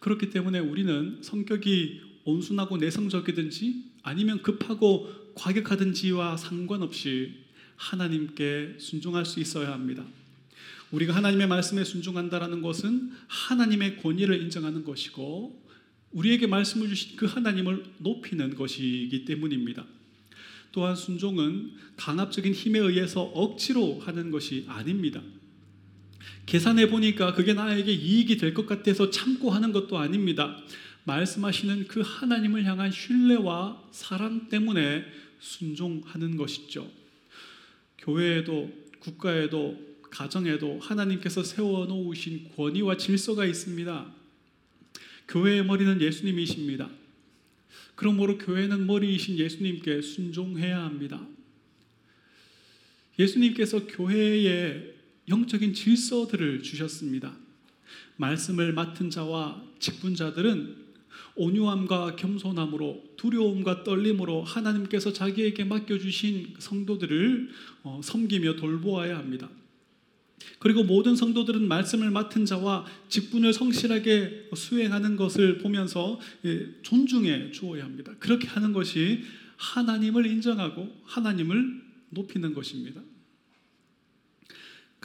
그렇기 0.00 0.30
때문에 0.30 0.58
우리는 0.58 1.18
성격이 1.22 2.00
온순하고 2.24 2.76
내성적이든지 2.76 3.84
아니면 4.02 4.42
급하고 4.42 5.08
과격하든지와 5.34 6.36
상관없이 6.36 7.44
하나님께 7.76 8.76
순종할 8.78 9.24
수 9.24 9.40
있어야 9.40 9.72
합니다. 9.72 10.04
우리가 10.90 11.14
하나님의 11.14 11.46
말씀에 11.48 11.84
순종한다라는 11.84 12.62
것은 12.62 13.12
하나님의 13.26 13.98
권위를 14.02 14.40
인정하는 14.42 14.84
것이고 14.84 15.64
우리에게 16.12 16.46
말씀을 16.46 16.88
주신 16.88 17.16
그 17.16 17.26
하나님을 17.26 17.84
높이는 17.98 18.54
것이기 18.54 19.24
때문입니다. 19.24 19.84
또한 20.72 20.94
순종은 20.94 21.72
강압적인 21.96 22.52
힘에 22.52 22.78
의해서 22.78 23.22
억지로 23.22 24.00
하는 24.00 24.30
것이 24.30 24.64
아닙니다. 24.68 25.22
계산해 26.46 26.88
보니까 26.90 27.34
그게 27.34 27.54
나에게 27.54 27.92
이익이 27.92 28.36
될 28.36 28.54
것 28.54 28.66
같아서 28.66 29.10
참고 29.10 29.50
하는 29.50 29.72
것도 29.72 29.98
아닙니다. 29.98 30.56
말씀하시는 31.04 31.86
그 31.88 32.02
하나님을 32.04 32.64
향한 32.64 32.90
신뢰와 32.90 33.88
사랑 33.92 34.48
때문에 34.48 35.04
순종하는 35.40 36.36
것이죠. 36.36 36.90
교회에도 37.98 38.70
국가에도 39.00 39.78
가정에도 40.10 40.78
하나님께서 40.80 41.42
세워 41.42 41.86
놓으신 41.86 42.50
권위와 42.56 42.96
질서가 42.96 43.44
있습니다. 43.44 44.06
교회의 45.28 45.64
머리는 45.64 46.00
예수님이십니다. 46.00 46.88
그러므로 47.94 48.38
교회는 48.38 48.86
머리이신 48.86 49.38
예수님께 49.38 50.02
순종해야 50.02 50.82
합니다. 50.84 51.26
예수님께서 53.18 53.86
교회에 53.86 54.95
영적인 55.28 55.74
질서들을 55.74 56.62
주셨습니다. 56.62 57.36
말씀을 58.16 58.72
맡은 58.72 59.10
자와 59.10 59.62
직분자들은 59.78 60.86
온유함과 61.34 62.16
겸손함으로 62.16 63.04
두려움과 63.16 63.84
떨림으로 63.84 64.42
하나님께서 64.42 65.12
자기에게 65.12 65.64
맡겨주신 65.64 66.54
성도들을 66.58 67.50
어, 67.82 68.00
섬기며 68.02 68.56
돌보아야 68.56 69.18
합니다. 69.18 69.50
그리고 70.58 70.84
모든 70.84 71.16
성도들은 71.16 71.66
말씀을 71.68 72.10
맡은 72.10 72.46
자와 72.46 72.86
직분을 73.08 73.52
성실하게 73.52 74.50
수행하는 74.54 75.16
것을 75.16 75.58
보면서 75.58 76.18
예, 76.44 76.68
존중해 76.82 77.52
주어야 77.52 77.84
합니다. 77.84 78.14
그렇게 78.18 78.46
하는 78.48 78.72
것이 78.72 79.22
하나님을 79.56 80.26
인정하고 80.26 80.94
하나님을 81.04 81.82
높이는 82.10 82.54
것입니다. 82.54 83.02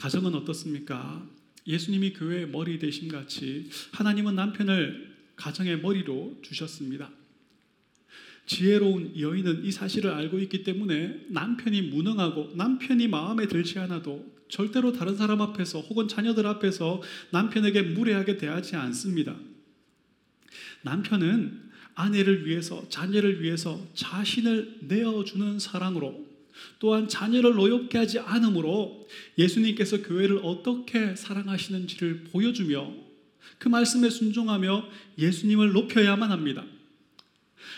가정은 0.02 0.34
어떻습니까? 0.34 1.24
예수님이 1.64 2.12
교회의 2.14 2.48
머리 2.48 2.80
되심 2.80 3.06
같이 3.06 3.70
하나님은 3.92 4.34
남편을 4.34 5.14
가정의 5.36 5.80
머리로 5.80 6.40
주셨습니다. 6.42 7.08
지혜로운 8.46 9.16
여인은 9.16 9.64
이 9.64 9.70
사실을 9.70 10.10
알고 10.10 10.40
있기 10.40 10.64
때문에 10.64 11.26
남편이 11.28 11.82
무능하고 11.82 12.50
남편이 12.56 13.06
마음에 13.06 13.46
들지 13.46 13.78
않아도 13.78 14.26
절대로 14.48 14.92
다른 14.92 15.16
사람 15.16 15.40
앞에서 15.40 15.80
혹은 15.82 16.08
자녀들 16.08 16.48
앞에서 16.48 17.00
남편에게 17.30 17.82
무례하게 17.82 18.38
대하지 18.38 18.74
않습니다. 18.74 19.36
남편은 20.82 21.70
아내를 21.94 22.44
위해서 22.44 22.88
자녀를 22.88 23.40
위해서 23.40 23.80
자신을 23.94 24.78
내어주는 24.80 25.60
사랑으로 25.60 26.31
또한 26.78 27.08
자녀를 27.08 27.54
노엽게 27.54 27.98
하지 27.98 28.18
않으므로 28.18 29.06
예수님께서 29.38 30.02
교회를 30.02 30.40
어떻게 30.42 31.14
사랑하시는지를 31.14 32.24
보여주며 32.24 32.92
그 33.58 33.68
말씀에 33.68 34.10
순종하며 34.10 34.88
예수님을 35.18 35.72
높여야만 35.72 36.30
합니다. 36.30 36.64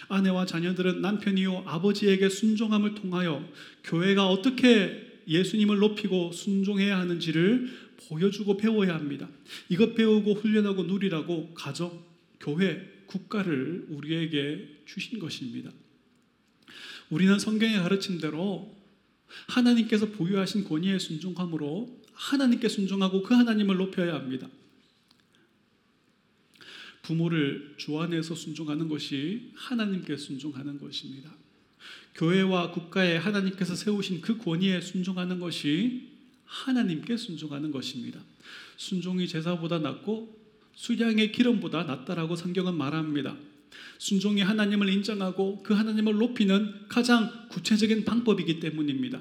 아내와 0.09 0.47
자녀들은 0.47 1.01
남편이요 1.01 1.65
아버지에게 1.67 2.29
순종함을 2.29 2.95
통하여 2.95 3.47
교회가 3.85 4.29
어떻게 4.29 5.21
예수님을 5.27 5.79
높이고 5.79 6.33
순종해야 6.33 6.99
하는지를 6.99 7.69
보여주고 8.09 8.57
배워야 8.57 8.95
합니다. 8.95 9.29
이것 9.69 9.95
배우고 9.95 10.35
훈련하고 10.35 10.85
누리라고 10.85 11.55
가정, 11.55 12.03
교회, 12.41 12.95
국가를 13.07 13.87
우리에게 13.89 14.83
주신 14.87 15.19
것입니다. 15.19 15.71
우리는 17.11 17.39
성경에 17.39 17.79
가르친 17.79 18.19
대로 18.19 18.74
하나님께서 19.49 20.07
보유하신 20.07 20.65
권위에 20.65 20.99
순종함으로 20.99 22.03
하나님께 22.13 22.69
순종하고 22.69 23.23
그 23.23 23.35
하나님을 23.35 23.77
높여야 23.77 24.15
합니다. 24.15 24.49
부모를 27.03 27.75
주 27.77 28.01
안에서 28.01 28.35
순종하는 28.35 28.89
것이 28.89 29.53
하나님께 29.55 30.17
순종하는 30.17 30.81
것입니다. 30.81 31.31
교회와 32.15 32.71
국가에 32.71 33.17
하나님께서 33.17 33.75
세우신 33.75 34.21
그 34.21 34.39
권위에 34.39 34.81
순종하는 34.81 35.41
것이 35.41 36.15
하나님께 36.45 37.17
순종하는 37.17 37.71
것입니다. 37.71 38.21
순종이 38.77 39.29
제사보다 39.29 39.81
낫고 39.81 40.45
수량의 40.75 41.33
기름보다 41.33 41.85
낫다라고 41.85 42.37
성경은 42.37 42.75
말합니다. 42.77 43.37
순종이 43.99 44.43
하나님을 44.43 44.89
인정하고 44.89 45.63
그 45.63 45.75
하나님을 45.75 46.15
높이는 46.15 46.87
가장 46.89 47.49
구체적인 47.49 48.05
방법이기 48.05 48.61
때문입니다. 48.61 49.21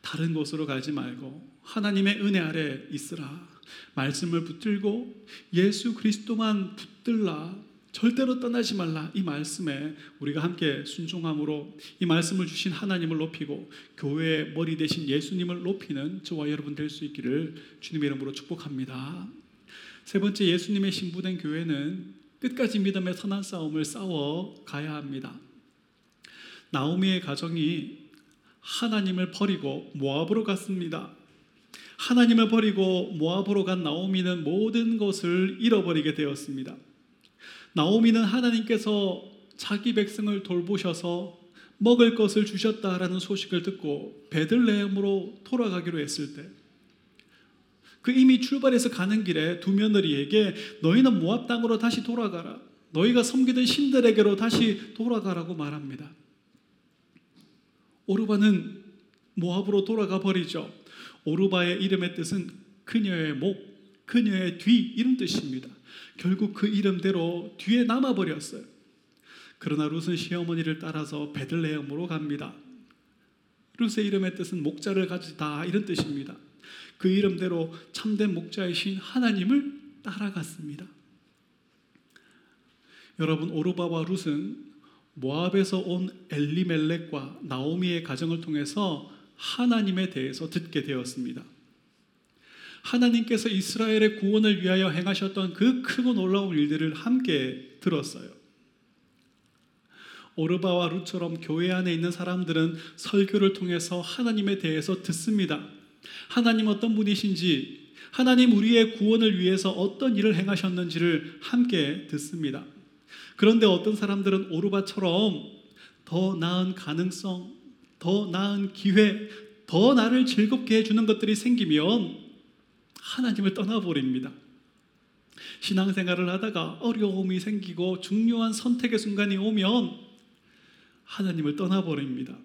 다른 0.00 0.34
곳으로 0.34 0.66
가지 0.66 0.92
말고 0.92 1.58
하나님의 1.62 2.20
은혜 2.22 2.38
아래 2.38 2.80
있으라. 2.90 3.48
말씀을 3.94 4.44
붙들고 4.44 5.26
예수 5.54 5.94
그리스도만 5.94 6.76
붙들라. 6.76 7.70
절대로 7.92 8.38
떠나지 8.38 8.76
말라. 8.76 9.10
이 9.14 9.22
말씀에 9.22 9.96
우리가 10.20 10.42
함께 10.42 10.84
순종함으로 10.84 11.76
이 11.98 12.06
말씀을 12.06 12.46
주신 12.46 12.70
하나님을 12.70 13.18
높이고 13.18 13.70
교회의 13.96 14.52
머리 14.52 14.76
대신 14.76 15.08
예수님을 15.08 15.62
높이는 15.62 16.20
저와 16.22 16.48
여러분 16.50 16.74
될 16.74 16.88
수 16.88 17.04
있기를 17.04 17.56
주님의 17.80 18.08
이름으로 18.08 18.32
축복합니다. 18.32 19.28
세 20.04 20.18
번째 20.18 20.44
예수님의 20.46 20.92
신부된 20.92 21.38
교회는 21.38 22.19
끝까지 22.40 22.78
믿음의 22.78 23.14
선한 23.14 23.42
싸움을 23.42 23.84
싸워 23.84 24.54
가야 24.64 24.94
합니다. 24.94 25.38
나오미의 26.70 27.20
가정이 27.20 27.98
하나님을 28.60 29.30
버리고 29.30 29.90
모압으로 29.94 30.44
갔습니다. 30.44 31.10
하나님을 31.98 32.48
버리고 32.48 33.12
모압으로 33.12 33.64
간 33.64 33.82
나오미는 33.82 34.44
모든 34.44 34.96
것을 34.96 35.58
잃어버리게 35.60 36.14
되었습니다. 36.14 36.76
나오미는 37.74 38.24
하나님께서 38.24 39.22
자기 39.56 39.94
백성을 39.94 40.42
돌보셔서 40.42 41.38
먹을 41.78 42.14
것을 42.14 42.46
주셨다라는 42.46 43.20
소식을 43.20 43.62
듣고 43.62 44.26
베들레헴으로 44.30 45.40
돌아가기로 45.44 45.98
했을 45.98 46.34
때, 46.34 46.48
그 48.02 48.12
이미 48.12 48.40
출발해서 48.40 48.90
가는 48.90 49.24
길에 49.24 49.60
두 49.60 49.72
며느리에게 49.72 50.54
너희는 50.82 51.20
모압 51.20 51.46
땅으로 51.46 51.78
다시 51.78 52.02
돌아가라. 52.02 52.60
너희가 52.92 53.22
섬기던 53.22 53.66
신들에게로 53.66 54.36
다시 54.36 54.94
돌아가라고 54.94 55.54
말합니다. 55.54 56.10
오르바는 58.06 58.82
모압으로 59.34 59.84
돌아가 59.84 60.20
버리죠. 60.20 60.72
오르바의 61.24 61.82
이름의 61.82 62.14
뜻은 62.14 62.50
그녀의 62.84 63.34
목, 63.34 64.06
그녀의 64.06 64.58
뒤 64.58 64.76
이런 64.96 65.16
뜻입니다. 65.16 65.68
결국 66.16 66.54
그 66.54 66.66
이름대로 66.66 67.54
뒤에 67.58 67.84
남아 67.84 68.14
버렸어요. 68.14 68.64
그러나 69.58 69.86
룻은 69.88 70.16
시어머니를 70.16 70.78
따라서 70.78 71.32
베들레헴으로 71.32 72.06
갑니다. 72.06 72.54
룻의 73.78 74.06
이름의 74.06 74.34
뜻은 74.34 74.62
목자를 74.62 75.06
가지다 75.06 75.64
이런 75.66 75.84
뜻입니다. 75.84 76.36
그 76.98 77.08
이름대로 77.08 77.74
참된 77.92 78.34
목자이신 78.34 78.96
하나님을 78.96 79.80
따라갔습니다. 80.02 80.86
여러분 83.18 83.50
오르바와 83.50 84.04
룻은 84.04 84.70
모압에서 85.14 85.78
온 85.78 86.10
엘리멜렉과 86.30 87.40
나오미의 87.42 88.02
가정을 88.02 88.40
통해서 88.40 89.10
하나님에 89.36 90.10
대해서 90.10 90.48
듣게 90.48 90.82
되었습니다. 90.82 91.42
하나님께서 92.82 93.48
이스라엘의 93.48 94.16
구원을 94.16 94.62
위하여 94.62 94.88
행하셨던 94.88 95.54
그 95.54 95.82
크고 95.82 96.14
놀라운 96.14 96.56
일들을 96.56 96.94
함께 96.94 97.76
들었어요. 97.80 98.30
오르바와 100.36 100.88
룻처럼 100.88 101.40
교회 101.40 101.70
안에 101.70 101.92
있는 101.92 102.10
사람들은 102.10 102.76
설교를 102.96 103.52
통해서 103.52 104.00
하나님에 104.00 104.58
대해서 104.58 105.02
듣습니다. 105.02 105.68
하나님 106.28 106.68
어떤 106.68 106.94
분이신지, 106.94 107.80
하나님 108.10 108.52
우리의 108.52 108.96
구원을 108.96 109.38
위해서 109.38 109.70
어떤 109.70 110.16
일을 110.16 110.34
행하셨는지를 110.34 111.38
함께 111.40 112.06
듣습니다. 112.08 112.64
그런데 113.36 113.66
어떤 113.66 113.96
사람들은 113.96 114.50
오르바처럼 114.50 115.60
더 116.04 116.34
나은 116.34 116.74
가능성, 116.74 117.52
더 117.98 118.26
나은 118.26 118.72
기회, 118.72 119.28
더 119.66 119.94
나를 119.94 120.26
즐겁게 120.26 120.78
해주는 120.78 121.06
것들이 121.06 121.34
생기면 121.34 122.16
하나님을 123.00 123.54
떠나버립니다. 123.54 124.32
신앙생활을 125.60 126.28
하다가 126.28 126.78
어려움이 126.80 127.40
생기고 127.40 128.00
중요한 128.00 128.52
선택의 128.52 128.98
순간이 128.98 129.36
오면 129.36 130.10
하나님을 131.04 131.56
떠나버립니다. 131.56 132.36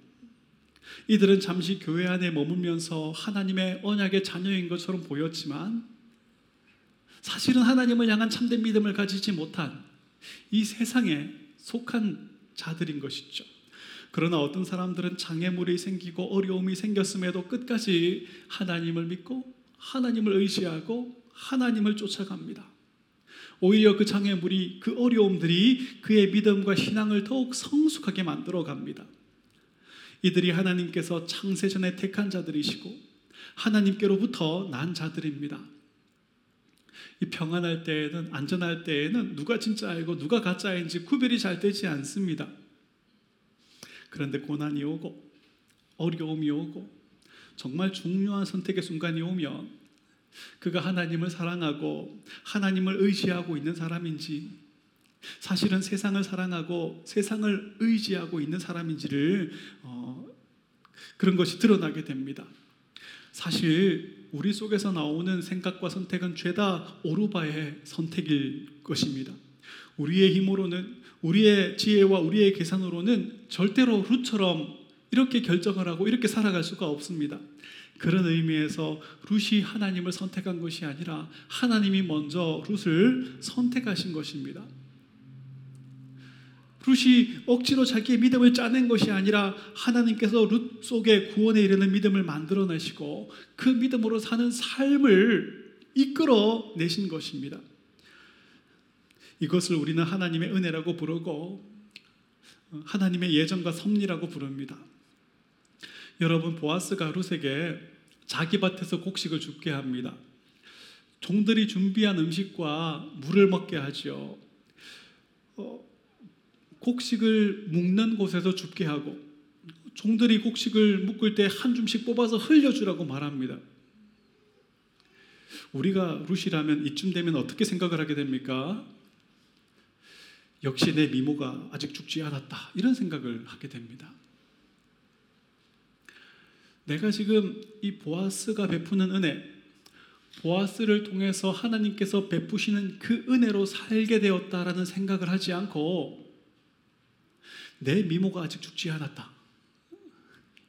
이들은 1.07 1.39
잠시 1.39 1.79
교회 1.79 2.07
안에 2.07 2.31
머물면서 2.31 3.11
하나님의 3.11 3.81
언약의 3.83 4.23
자녀인 4.23 4.69
것처럼 4.69 5.03
보였지만 5.03 5.87
사실은 7.21 7.63
하나님을 7.63 8.07
향한 8.09 8.29
참된 8.29 8.61
믿음을 8.61 8.93
가지지 8.93 9.31
못한 9.31 9.83
이 10.51 10.63
세상에 10.63 11.31
속한 11.57 12.29
자들인 12.55 12.99
것이죠. 12.99 13.43
그러나 14.11 14.39
어떤 14.39 14.63
사람들은 14.63 15.17
장애물이 15.17 15.77
생기고 15.77 16.33
어려움이 16.35 16.75
생겼음에도 16.75 17.47
끝까지 17.47 18.27
하나님을 18.47 19.05
믿고 19.05 19.53
하나님을 19.77 20.33
의지하고 20.33 21.21
하나님을 21.33 21.97
쫓아갑니다. 21.97 22.65
오히려 23.59 23.97
그 23.97 24.05
장애물이 24.05 24.79
그 24.79 24.95
어려움들이 24.97 26.01
그의 26.01 26.31
믿음과 26.31 26.75
신앙을 26.75 27.23
더욱 27.23 27.55
성숙하게 27.55 28.23
만들어 28.23 28.63
갑니다. 28.63 29.05
이들이 30.25 30.49
하나님께서 30.49 31.27
창세전에 31.27 31.97
택한 31.97 32.31
자들이시고 32.31 32.91
하나님께로부터 33.53 34.69
난 34.71 34.95
자들입니다. 34.95 35.63
이 37.21 37.25
평안할 37.29 37.83
때에는 37.83 38.29
안전할 38.33 38.83
때에는 38.83 39.35
누가 39.35 39.59
진짜이고 39.59 40.17
누가 40.17 40.41
가짜인지 40.41 41.05
구별이 41.05 41.37
잘 41.37 41.59
되지 41.59 41.85
않습니다. 41.85 42.47
그런데 44.09 44.39
고난이 44.39 44.83
오고 44.83 45.31
어려움이 45.97 46.49
오고 46.49 46.89
정말 47.55 47.93
중요한 47.93 48.45
선택의 48.45 48.81
순간이 48.81 49.21
오면 49.21 49.69
그가 50.57 50.79
하나님을 50.79 51.29
사랑하고 51.29 52.23
하나님을 52.45 52.95
의지하고 52.99 53.57
있는 53.57 53.75
사람인지 53.75 54.64
사실은 55.39 55.81
세상을 55.81 56.23
사랑하고 56.23 57.03
세상을 57.05 57.75
의지하고 57.79 58.41
있는 58.41 58.59
사람인지를 58.59 59.51
어, 59.83 60.25
그런 61.17 61.35
것이 61.35 61.59
드러나게 61.59 62.03
됩니다. 62.03 62.45
사실 63.31 64.27
우리 64.31 64.53
속에서 64.53 64.91
나오는 64.91 65.41
생각과 65.41 65.89
선택은 65.89 66.35
죄다 66.35 66.95
오르바의 67.03 67.81
선택일 67.83 68.67
것입니다. 68.83 69.33
우리의 69.97 70.35
힘으로는 70.35 71.03
우리의 71.21 71.77
지혜와 71.77 72.19
우리의 72.19 72.53
계산으로는 72.53 73.45
절대로 73.49 74.03
룻처럼 74.03 74.77
이렇게 75.11 75.41
결정을 75.41 75.87
하고 75.87 76.07
이렇게 76.07 76.27
살아갈 76.27 76.63
수가 76.63 76.87
없습니다. 76.87 77.39
그런 77.97 78.25
의미에서 78.25 78.99
룻이 79.29 79.61
하나님을 79.61 80.11
선택한 80.11 80.59
것이 80.59 80.85
아니라 80.85 81.29
하나님이 81.47 82.01
먼저 82.03 82.63
룻을 82.67 83.37
선택하신 83.39 84.11
것입니다. 84.11 84.65
룻이 86.85 87.41
억지로 87.45 87.83
자기의 87.83 88.19
믿음을 88.19 88.53
짜낸 88.53 88.87
것이 88.87 89.11
아니라 89.11 89.55
하나님께서 89.73 90.45
룻 90.45 90.83
속에 90.83 91.27
구원에 91.29 91.61
이르는 91.61 91.91
믿음을 91.91 92.23
만들어내시고 92.23 93.31
그 93.55 93.69
믿음으로 93.69 94.19
사는 94.19 94.51
삶을 94.51 95.75
이끌어 95.95 96.73
내신 96.77 97.07
것입니다. 97.07 97.59
이것을 99.39 99.75
우리는 99.75 100.01
하나님의 100.03 100.51
은혜라고 100.51 100.95
부르고 100.95 101.75
하나님의 102.85 103.33
예정과 103.33 103.71
섭리라고 103.71 104.27
부릅니다. 104.27 104.77
여러분 106.21 106.55
보아스가 106.55 107.11
룻에게 107.11 107.79
자기 108.25 108.59
밭에서 108.59 109.01
곡식을 109.01 109.39
줍게 109.39 109.71
합니다. 109.71 110.15
종들이 111.19 111.67
준비한 111.67 112.19
음식과 112.19 113.13
물을 113.15 113.47
먹게 113.47 113.77
하지요. 113.77 114.37
어, 115.57 115.94
곡식을 116.85 117.65
묶는 117.69 118.17
곳에서 118.17 118.53
줍게 118.53 118.85
하고 118.85 119.19
종들이 119.95 120.39
곡식을 120.41 120.99
묶을 120.99 121.33
때 121.33 121.47
한 121.47 121.73
줌씩 121.73 122.05
뽑아서 122.05 122.37
흘려주라고 122.37 123.05
말합니다. 123.05 123.57
우리가 125.71 126.25
룻이라면 126.29 126.85
이쯤 126.85 127.11
되면 127.11 127.35
어떻게 127.37 127.65
생각을 127.65 127.99
하게 127.99 128.13
됩니까? 128.13 128.85
역시 130.63 130.93
내 130.93 131.07
미모가 131.07 131.69
아직 131.71 131.93
죽지 131.93 132.21
않았다. 132.21 132.71
이런 132.75 132.93
생각을 132.93 133.43
하게 133.45 133.67
됩니다. 133.67 134.11
내가 136.83 137.09
지금 137.09 137.61
이 137.81 137.93
보아스가 137.93 138.67
베푸는 138.67 139.11
은혜, 139.11 139.43
보아스를 140.41 141.03
통해서 141.03 141.49
하나님께서 141.51 142.27
베푸시는 142.27 142.99
그 142.99 143.25
은혜로 143.27 143.65
살게 143.65 144.19
되었다라는 144.19 144.85
생각을 144.85 145.29
하지 145.29 145.51
않고 145.51 146.24
내 147.79 148.03
미모가 148.03 148.43
아직 148.43 148.61
죽지 148.61 148.89
않았다. 148.91 149.31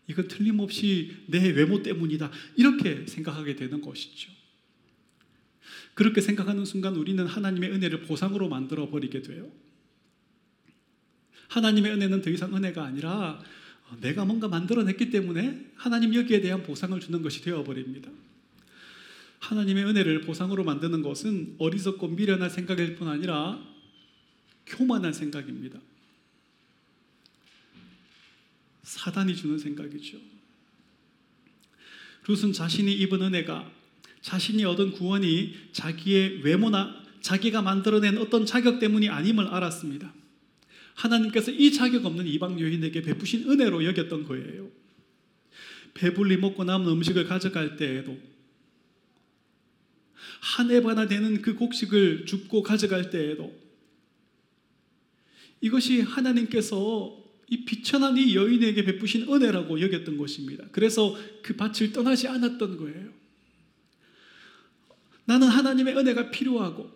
이건 0.09 0.29
틀림없이 0.29 1.25
내 1.27 1.51
외모 1.51 1.83
때문이다. 1.83 2.31
이렇게 2.57 3.07
생각하게 3.07 3.57
되는 3.57 3.81
것이죠. 3.81 4.31
그렇게 5.95 6.21
생각하는 6.21 6.65
순간 6.65 6.95
우리는 6.95 7.27
하나님의 7.27 7.73
은혜를 7.73 8.03
보상으로 8.03 8.49
만들어 8.49 8.89
버리게 8.89 9.23
돼요. 9.23 9.51
하나님의 11.49 11.93
은혜는 11.93 12.23
더 12.23 12.31
이상 12.31 12.55
은혜가 12.55 12.85
아니라 12.85 13.43
내가 14.01 14.25
뭔가 14.25 14.49
만들어냈기 14.49 15.11
때문에 15.11 15.73
하나님 15.75 16.15
여기에 16.15 16.41
대한 16.41 16.63
보상을 16.63 16.99
주는 17.01 17.23
것이 17.23 17.43
되어버립니다. 17.43 18.11
하나님의 19.39 19.85
은혜를 19.85 20.23
보상으로 20.23 20.65
만드는 20.65 21.03
것은 21.03 21.57
어리석고 21.59 22.09
미련한 22.09 22.51
생각일 22.51 22.97
뿐 22.97 23.09
아니라 23.09 23.61
교만한 24.67 25.13
생각입니다. 25.13 25.81
사단이 28.87 29.35
주는 29.35 29.59
생각이죠. 29.59 30.19
룻은 32.29 32.53
자신이 32.53 32.93
입은 32.95 33.21
은혜가 33.21 33.71
자신이 34.21 34.65
얻은 34.65 34.93
구원이 34.93 35.55
자기의 35.73 36.43
외모나 36.43 37.05
자기가 37.21 37.63
만들어낸 37.63 38.17
어떤 38.19 38.47
자격 38.47 38.79
때문이 38.79 39.09
아님을 39.09 39.49
알았습니다. 39.49 40.15
하나님께서 40.95 41.51
이 41.51 41.73
자격 41.73 42.07
없는 42.07 42.27
이방 42.27 42.61
여인에게 42.61 43.03
베푸신 43.03 43.51
은혜로 43.51 43.85
여겼던 43.85 44.25
거예요. 44.25 44.71
배불리 45.95 46.37
먹고 46.37 46.63
남은 46.63 46.87
음식을 46.87 47.27
가져갈 47.27 47.77
때에도 47.77 48.17
한 50.41 50.71
에바나 50.71 51.09
되는 51.09 51.43
그 51.43 51.55
곡식을 51.55 52.27
줍고 52.27 52.63
가져갈 52.63 53.11
때에도 53.11 53.53
이것이 55.61 56.03
하나님께서 56.03 57.26
이 57.49 57.65
비천한 57.65 58.17
이 58.17 58.35
여인에게 58.35 58.85
베푸신 58.85 59.33
은혜라고 59.33 59.81
여겼던 59.81 60.17
것입니다. 60.17 60.65
그래서 60.73 61.17
그 61.43 61.55
밭을 61.55 61.93
떠나지 61.93 62.27
않았던 62.27 62.77
거예요. 62.77 63.09
나는 65.25 65.49
하나님의 65.49 65.97
은혜가 65.97 66.31
필요하고 66.31 66.91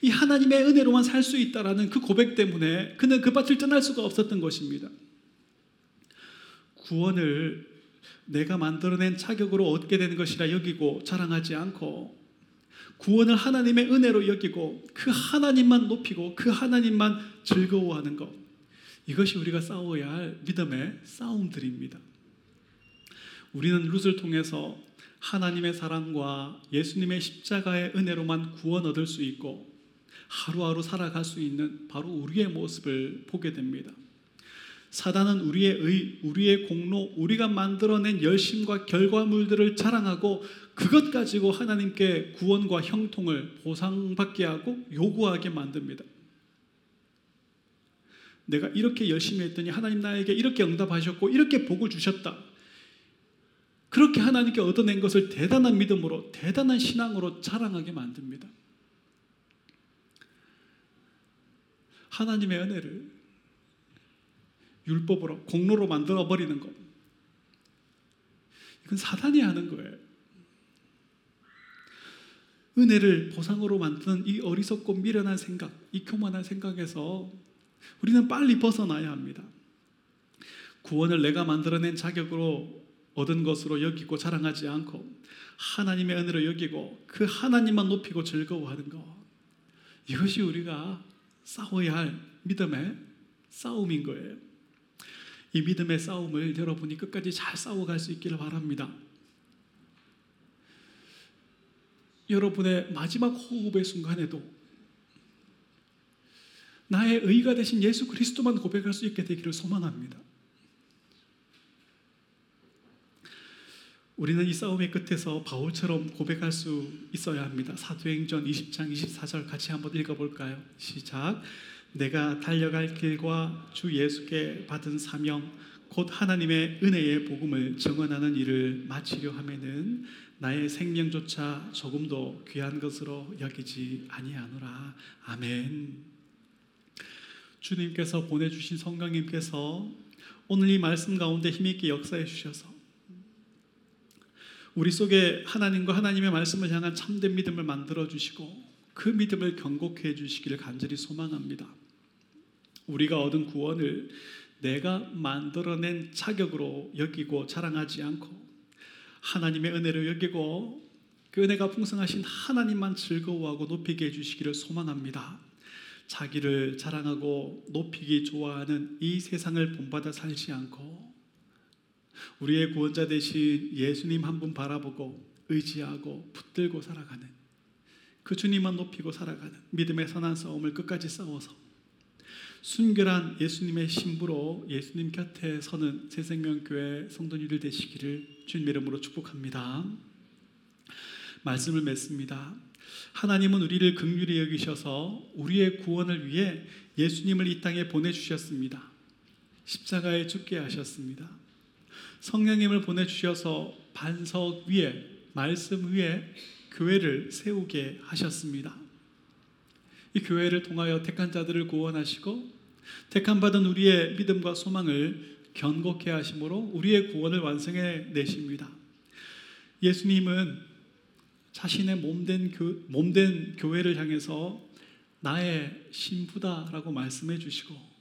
이 0.00 0.08
하나님의 0.10 0.64
은혜로만 0.64 1.02
살 1.02 1.22
수 1.22 1.36
있다라는 1.36 1.90
그 1.90 2.00
고백 2.00 2.34
때문에 2.34 2.94
그는 2.96 3.20
그 3.20 3.32
밭을 3.32 3.58
떠날 3.58 3.82
수가 3.82 4.04
없었던 4.04 4.40
것입니다. 4.40 4.88
구원을 6.76 7.70
내가 8.26 8.56
만들어낸 8.56 9.16
자격으로 9.16 9.68
얻게 9.70 9.98
되는 9.98 10.16
것이라 10.16 10.50
여기고 10.52 11.02
자랑하지 11.04 11.54
않고 11.54 12.22
구원을 12.98 13.34
하나님의 13.34 13.92
은혜로 13.92 14.28
여기고 14.28 14.86
그 14.94 15.10
하나님만 15.10 15.88
높이고 15.88 16.34
그 16.36 16.50
하나님만 16.50 17.18
즐거워하는 17.44 18.16
것 18.16 18.41
이것이 19.06 19.38
우리가 19.38 19.60
싸워야 19.60 20.10
할 20.10 20.38
믿음의 20.44 21.00
싸움들입니다. 21.04 21.98
우리는 23.52 23.82
룻을 23.88 24.16
통해서 24.16 24.78
하나님의 25.18 25.74
사랑과 25.74 26.60
예수님의 26.72 27.20
십자가의 27.20 27.92
은혜로만 27.94 28.52
구원 28.52 28.86
얻을 28.86 29.06
수 29.06 29.22
있고 29.22 29.70
하루하루 30.28 30.82
살아갈 30.82 31.24
수 31.24 31.40
있는 31.40 31.86
바로 31.88 32.08
우리의 32.08 32.48
모습을 32.48 33.24
보게 33.26 33.52
됩니다. 33.52 33.92
사단은 34.90 35.40
우리의 35.40 35.78
의, 35.80 36.18
우리의 36.22 36.66
공로, 36.68 37.14
우리가 37.16 37.48
만들어낸 37.48 38.22
열심과 38.22 38.84
결과물들을 38.84 39.74
자랑하고 39.76 40.44
그것 40.74 41.10
가지고 41.10 41.50
하나님께 41.50 42.32
구원과 42.36 42.82
형통을 42.82 43.60
보상받게 43.62 44.44
하고 44.44 44.78
요구하게 44.92 45.48
만듭니다. 45.50 46.04
내가 48.46 48.68
이렇게 48.68 49.08
열심히 49.08 49.42
했더니 49.42 49.70
하나님 49.70 50.00
나에게 50.00 50.32
이렇게 50.32 50.62
응답하셨고 50.62 51.28
이렇게 51.28 51.64
복을 51.64 51.90
주셨다. 51.90 52.36
그렇게 53.88 54.20
하나님께 54.20 54.60
얻어낸 54.60 55.00
것을 55.00 55.28
대단한 55.28 55.76
믿음으로 55.78 56.32
대단한 56.32 56.78
신앙으로 56.78 57.40
자랑하게 57.40 57.92
만듭니다. 57.92 58.48
하나님의 62.08 62.58
은혜를 62.58 63.10
율법으로 64.86 65.44
공로로 65.44 65.86
만들어 65.86 66.26
버리는 66.26 66.58
것. 66.58 66.70
이건 68.84 68.98
사단이 68.98 69.40
하는 69.40 69.68
거예요. 69.68 69.96
은혜를 72.78 73.30
보상으로 73.30 73.78
만드는 73.78 74.26
이 74.26 74.40
어리석고 74.40 74.94
미련한 74.94 75.36
생각, 75.36 75.70
이 75.92 76.04
교만한 76.04 76.42
생각에서 76.42 77.30
우리는 78.02 78.28
빨리 78.28 78.58
벗어나야 78.58 79.10
합니다. 79.10 79.42
구원을 80.82 81.22
내가 81.22 81.44
만들어낸 81.44 81.96
자격으로 81.96 82.82
얻은 83.14 83.42
것으로 83.42 83.82
여기고 83.82 84.16
자랑하지 84.16 84.68
않고 84.68 85.22
하나님의 85.56 86.16
은혜로 86.16 86.44
여기고 86.46 87.04
그 87.06 87.24
하나님만 87.24 87.88
높이고 87.88 88.24
즐거워하는 88.24 88.88
것. 88.88 89.04
이것이 90.08 90.42
우리가 90.42 91.04
싸워야 91.44 91.94
할 91.94 92.20
믿음의 92.42 92.96
싸움인 93.50 94.02
거예요. 94.02 94.36
이 95.52 95.60
믿음의 95.62 95.98
싸움을 95.98 96.56
여러분이 96.56 96.96
끝까지 96.96 97.30
잘 97.30 97.56
싸워갈 97.56 97.98
수 97.98 98.10
있기를 98.12 98.38
바랍니다. 98.38 98.90
여러분의 102.30 102.92
마지막 102.92 103.28
호흡의 103.28 103.84
순간에도 103.84 104.42
나의 106.92 107.22
의가 107.24 107.54
되신 107.54 107.82
예수 107.82 108.06
그리스도만 108.06 108.56
고백할 108.56 108.92
수 108.92 109.06
있게 109.06 109.24
되기를 109.24 109.54
소망합니다. 109.54 110.18
우리는 114.16 114.46
이 114.46 114.52
싸움의 114.52 114.90
끝에서 114.90 115.42
바울처럼 115.42 116.10
고백할 116.10 116.52
수 116.52 116.86
있어야 117.12 117.44
합니다. 117.44 117.74
사도행전 117.74 118.44
20장 118.44 118.92
24절 118.92 119.48
같이 119.48 119.72
한번 119.72 119.96
읽어볼까요? 119.96 120.62
시작. 120.76 121.40
내가 121.92 122.40
달려갈 122.40 122.94
길과 122.94 123.70
주 123.72 123.90
예수께 123.90 124.66
받은 124.66 124.98
사명 124.98 125.50
곧 125.88 126.08
하나님의 126.10 126.80
은혜의 126.82 127.24
복음을 127.24 127.78
증언하는 127.78 128.36
일을 128.36 128.84
마치려 128.86 129.32
하면은 129.32 130.04
나의 130.40 130.68
생명조차 130.68 131.70
조금도 131.72 132.44
귀한 132.50 132.78
것으로 132.80 133.34
여기지 133.40 134.04
아니하노라. 134.08 134.94
아멘. 135.24 136.11
주님께서 137.62 138.26
보내주신 138.26 138.76
성령님께서 138.76 139.88
오늘 140.48 140.68
이 140.68 140.78
말씀 140.78 141.16
가운데 141.16 141.50
힘있게 141.50 141.88
역사해 141.88 142.24
주셔서 142.24 142.70
우리 144.74 144.90
속에 144.90 145.44
하나님과 145.46 145.96
하나님의 145.96 146.30
말씀을 146.32 146.70
향한 146.70 146.94
참된 146.94 147.34
믿음을 147.36 147.62
만들어 147.62 148.08
주시고 148.08 148.72
그 148.94 149.08
믿음을 149.08 149.56
견고케 149.56 150.08
해 150.08 150.14
주시기를 150.14 150.56
간절히 150.56 150.96
소망합니다. 150.96 151.66
우리가 152.88 153.22
얻은 153.22 153.46
구원을 153.46 154.10
내가 154.60 155.10
만들어낸 155.12 156.10
자격으로 156.12 156.92
여기고 156.96 157.46
자랑하지 157.46 158.02
않고 158.02 158.28
하나님의 159.20 159.72
은혜로 159.72 160.08
여기고 160.08 160.82
그 161.30 161.42
은혜가 161.42 161.70
풍성하신 161.70 162.24
하나님만 162.24 162.96
즐거워하고 162.96 163.66
높이게 163.66 164.06
해주시기를 164.06 164.52
소망합니다. 164.52 165.51
자기를 166.06 166.78
자랑하고 166.78 167.66
높이기 167.70 168.24
좋아하는 168.24 168.98
이 169.00 169.20
세상을 169.20 169.72
본받아 169.72 170.12
살지 170.12 170.52
않고 170.52 171.12
우리의 172.40 172.72
구원자 172.74 173.08
대신 173.08 173.70
예수님 173.72 174.24
한 174.24 174.38
분 174.38 174.54
바라보고 174.54 175.32
의지하고 175.48 176.30
붙들고 176.32 176.82
살아가는 176.82 177.28
그 178.22 178.36
주님만 178.36 178.76
높이고 178.76 179.10
살아가는 179.12 179.52
믿음의 179.70 180.08
선한 180.08 180.36
싸움을 180.36 180.74
끝까지 180.74 181.08
싸워서 181.08 181.54
순결한 182.62 183.38
예수님의 183.40 183.88
신부로 183.88 184.64
예수님 184.68 185.10
곁에 185.10 185.60
서는 185.60 186.08
새생명교회 186.10 187.08
성도님들 187.10 187.58
되시기를 187.58 188.44
주님 188.46 188.68
이름으로 188.68 189.00
축복합니다. 189.00 189.84
말씀을 191.42 191.82
맺습니다. 191.82 192.54
하나님은 193.12 193.62
우리를 193.62 193.94
극률히 193.94 194.40
여기셔서 194.40 195.22
우리의 195.34 195.78
구원을 195.78 196.26
위해 196.26 196.62
예수님을 196.98 197.46
이 197.46 197.60
땅에 197.60 197.88
보내주셨습니다. 197.88 198.82
십자가에 199.64 200.26
죽게 200.26 200.58
하셨습니다. 200.58 201.28
성령님을 202.20 202.82
보내주셔서 202.82 203.76
반석 203.94 204.66
위에 204.66 205.06
말씀 205.32 205.92
위에 205.92 206.34
교회를 206.72 207.30
세우게 207.32 208.00
하셨습니다. 208.02 208.74
이 210.14 210.20
교회를 210.20 210.62
통하여 210.62 211.02
택한 211.02 211.32
자들을 211.32 211.68
구원하시고 211.68 212.50
택함 213.10 213.40
받은 213.40 213.64
우리의 213.66 214.16
믿음과 214.16 214.54
소망을 214.54 215.38
견고케 215.54 216.10
하심으로 216.10 216.70
우리의 216.72 217.12
구원을 217.12 217.40
완성해 217.40 218.06
내십니다. 218.12 218.68
예수님은 219.82 220.71
자신의 221.52 221.96
몸된 221.96 222.50
교, 222.52 222.64
몸된 222.88 223.56
교회를 223.56 223.96
향해서 223.96 224.60
나의 225.20 225.86
신부다라고 225.90 226.92
말씀해 226.92 227.38
주시고 227.38 227.92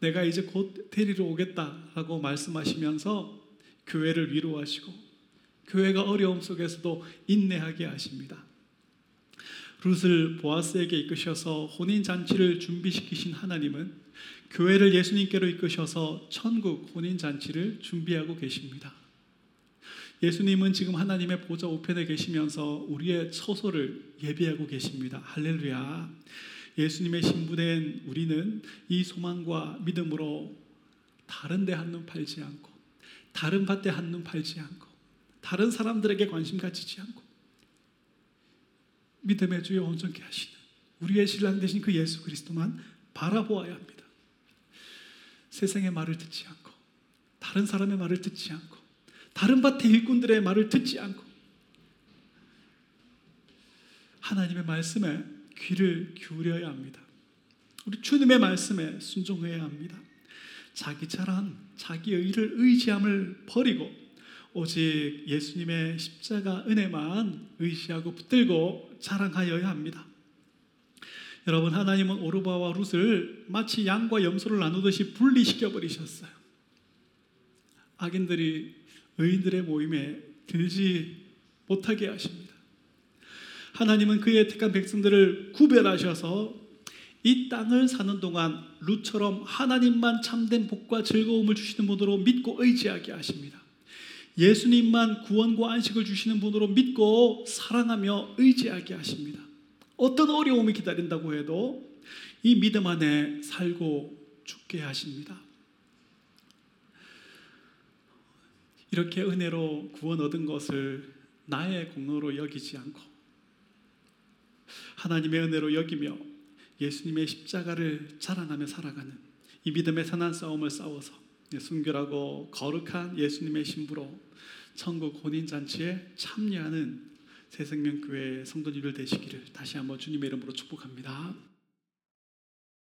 내가 0.00 0.22
이제 0.24 0.42
곧 0.42 0.90
데리러 0.90 1.24
오겠다라고 1.24 2.20
말씀하시면서 2.20 3.42
교회를 3.86 4.32
위로하시고 4.32 4.92
교회가 5.66 6.02
어려움 6.02 6.40
속에서도 6.40 7.04
인내하게 7.26 7.86
하십니다. 7.86 8.44
룻을 9.82 10.36
보아스에게 10.38 10.98
이끄셔서 11.00 11.66
혼인 11.66 12.02
잔치를 12.02 12.60
준비시키신 12.60 13.32
하나님은 13.34 14.02
교회를 14.50 14.94
예수님께로 14.94 15.46
이끄셔서 15.48 16.28
천국 16.30 16.90
혼인 16.94 17.18
잔치를 17.18 17.80
준비하고 17.80 18.36
계십니다. 18.36 18.94
예수님은 20.24 20.72
지금 20.72 20.96
하나님의 20.96 21.42
보좌 21.42 21.66
우편에 21.66 22.06
계시면서 22.06 22.86
우리의 22.88 23.30
처소를 23.30 24.14
예비하고 24.22 24.66
계십니다. 24.66 25.20
할렐루야. 25.22 26.10
예수님의 26.78 27.22
신부된 27.22 28.04
우리는 28.06 28.62
이 28.88 29.04
소망과 29.04 29.80
믿음으로 29.84 30.56
다른 31.26 31.66
데 31.66 31.74
한눈 31.74 32.06
팔지 32.06 32.42
않고 32.42 32.70
다른 33.32 33.66
밭에 33.66 33.90
한눈 33.90 34.24
팔지 34.24 34.60
않고 34.60 34.86
다른 35.42 35.70
사람들에게 35.70 36.26
관심 36.28 36.56
가지지 36.56 37.02
않고 37.02 37.22
믿음의 39.20 39.62
주여 39.62 39.84
온전케 39.84 40.22
하시는 40.22 40.54
우리의 41.00 41.26
신랑 41.26 41.60
되신 41.60 41.82
그 41.82 41.94
예수 41.94 42.22
그리스도만 42.22 42.82
바라보아야 43.12 43.74
합니다. 43.74 44.04
세상의 45.50 45.90
말을 45.90 46.16
듣지 46.16 46.46
않고 46.46 46.70
다른 47.38 47.66
사람의 47.66 47.98
말을 47.98 48.22
듣지 48.22 48.52
않고 48.52 48.73
다른 49.34 49.60
밭의 49.60 49.90
일꾼들의 49.90 50.40
말을 50.42 50.68
듣지 50.70 50.98
않고 50.98 51.22
하나님의 54.20 54.64
말씀에 54.64 55.22
귀를 55.58 56.14
기울여야 56.14 56.68
합니다. 56.68 57.00
우리 57.84 58.00
주님의 58.00 58.38
말씀에 58.38 58.98
순종해야 59.00 59.62
합니다. 59.62 59.98
자기 60.72 61.06
자랑, 61.08 61.56
자기 61.76 62.14
의를 62.14 62.52
의지함을 62.54 63.44
버리고 63.46 63.92
오직 64.54 65.24
예수님의 65.26 65.98
십자가 65.98 66.64
은혜만 66.66 67.48
의지하고 67.58 68.14
붙들고 68.14 68.98
자랑하여야 69.00 69.68
합니다. 69.68 70.06
여러분 71.46 71.74
하나님은 71.74 72.20
오르바와 72.20 72.72
룻을 72.72 73.44
마치 73.48 73.86
양과 73.86 74.22
염소를 74.22 74.58
나누듯이 74.58 75.12
분리시켜 75.12 75.70
버리셨어요. 75.70 76.30
악인들이 77.98 78.83
의인들의 79.18 79.62
모임에 79.62 80.20
들지 80.46 81.16
못하게 81.66 82.08
하십니다. 82.08 82.54
하나님은 83.72 84.20
그의 84.20 84.48
택한 84.48 84.72
백성들을 84.72 85.52
구별하셔서 85.52 86.54
이 87.22 87.48
땅을 87.48 87.88
사는 87.88 88.20
동안 88.20 88.62
룻처럼 88.80 89.42
하나님만 89.44 90.22
참된 90.22 90.66
복과 90.66 91.02
즐거움을 91.02 91.54
주시는 91.54 91.86
분으로 91.88 92.18
믿고 92.18 92.62
의지하게 92.62 93.12
하십니다. 93.12 93.60
예수님만 94.36 95.22
구원과 95.22 95.72
안식을 95.72 96.04
주시는 96.04 96.40
분으로 96.40 96.68
믿고 96.68 97.44
사랑하며 97.48 98.34
의지하게 98.36 98.94
하십니다. 98.94 99.40
어떤 99.96 100.30
어려움이 100.30 100.72
기다린다고 100.72 101.34
해도 101.34 101.88
이 102.42 102.56
믿음 102.56 102.86
안에 102.86 103.42
살고 103.42 104.42
죽게 104.44 104.80
하십니다. 104.80 105.40
이렇게 108.94 109.22
은혜로 109.22 109.90
구원 109.92 110.20
얻은 110.20 110.46
것을 110.46 111.12
나의 111.46 111.90
공로로 111.90 112.36
여기지 112.36 112.78
않고 112.78 113.00
하나님의 114.94 115.40
은혜로 115.40 115.74
여기며 115.74 116.16
예수님의 116.80 117.26
십자가를 117.26 118.20
자랑하며 118.20 118.66
살아가는 118.66 119.18
이 119.64 119.72
믿음의 119.72 120.04
선한 120.04 120.32
싸움을 120.32 120.70
싸워서 120.70 121.12
순결하고 121.58 122.52
거룩한 122.52 123.18
예수님의 123.18 123.64
신부로 123.64 124.16
천국 124.76 125.24
혼인 125.24 125.48
잔치에 125.48 126.12
참여하는 126.14 127.10
새생명교회 127.50 128.44
성도님들 128.44 128.94
되시기를 128.94 129.46
다시 129.52 129.76
한번 129.76 129.98
주님의 129.98 130.28
이름으로 130.28 130.52
축복합니다. 130.52 131.34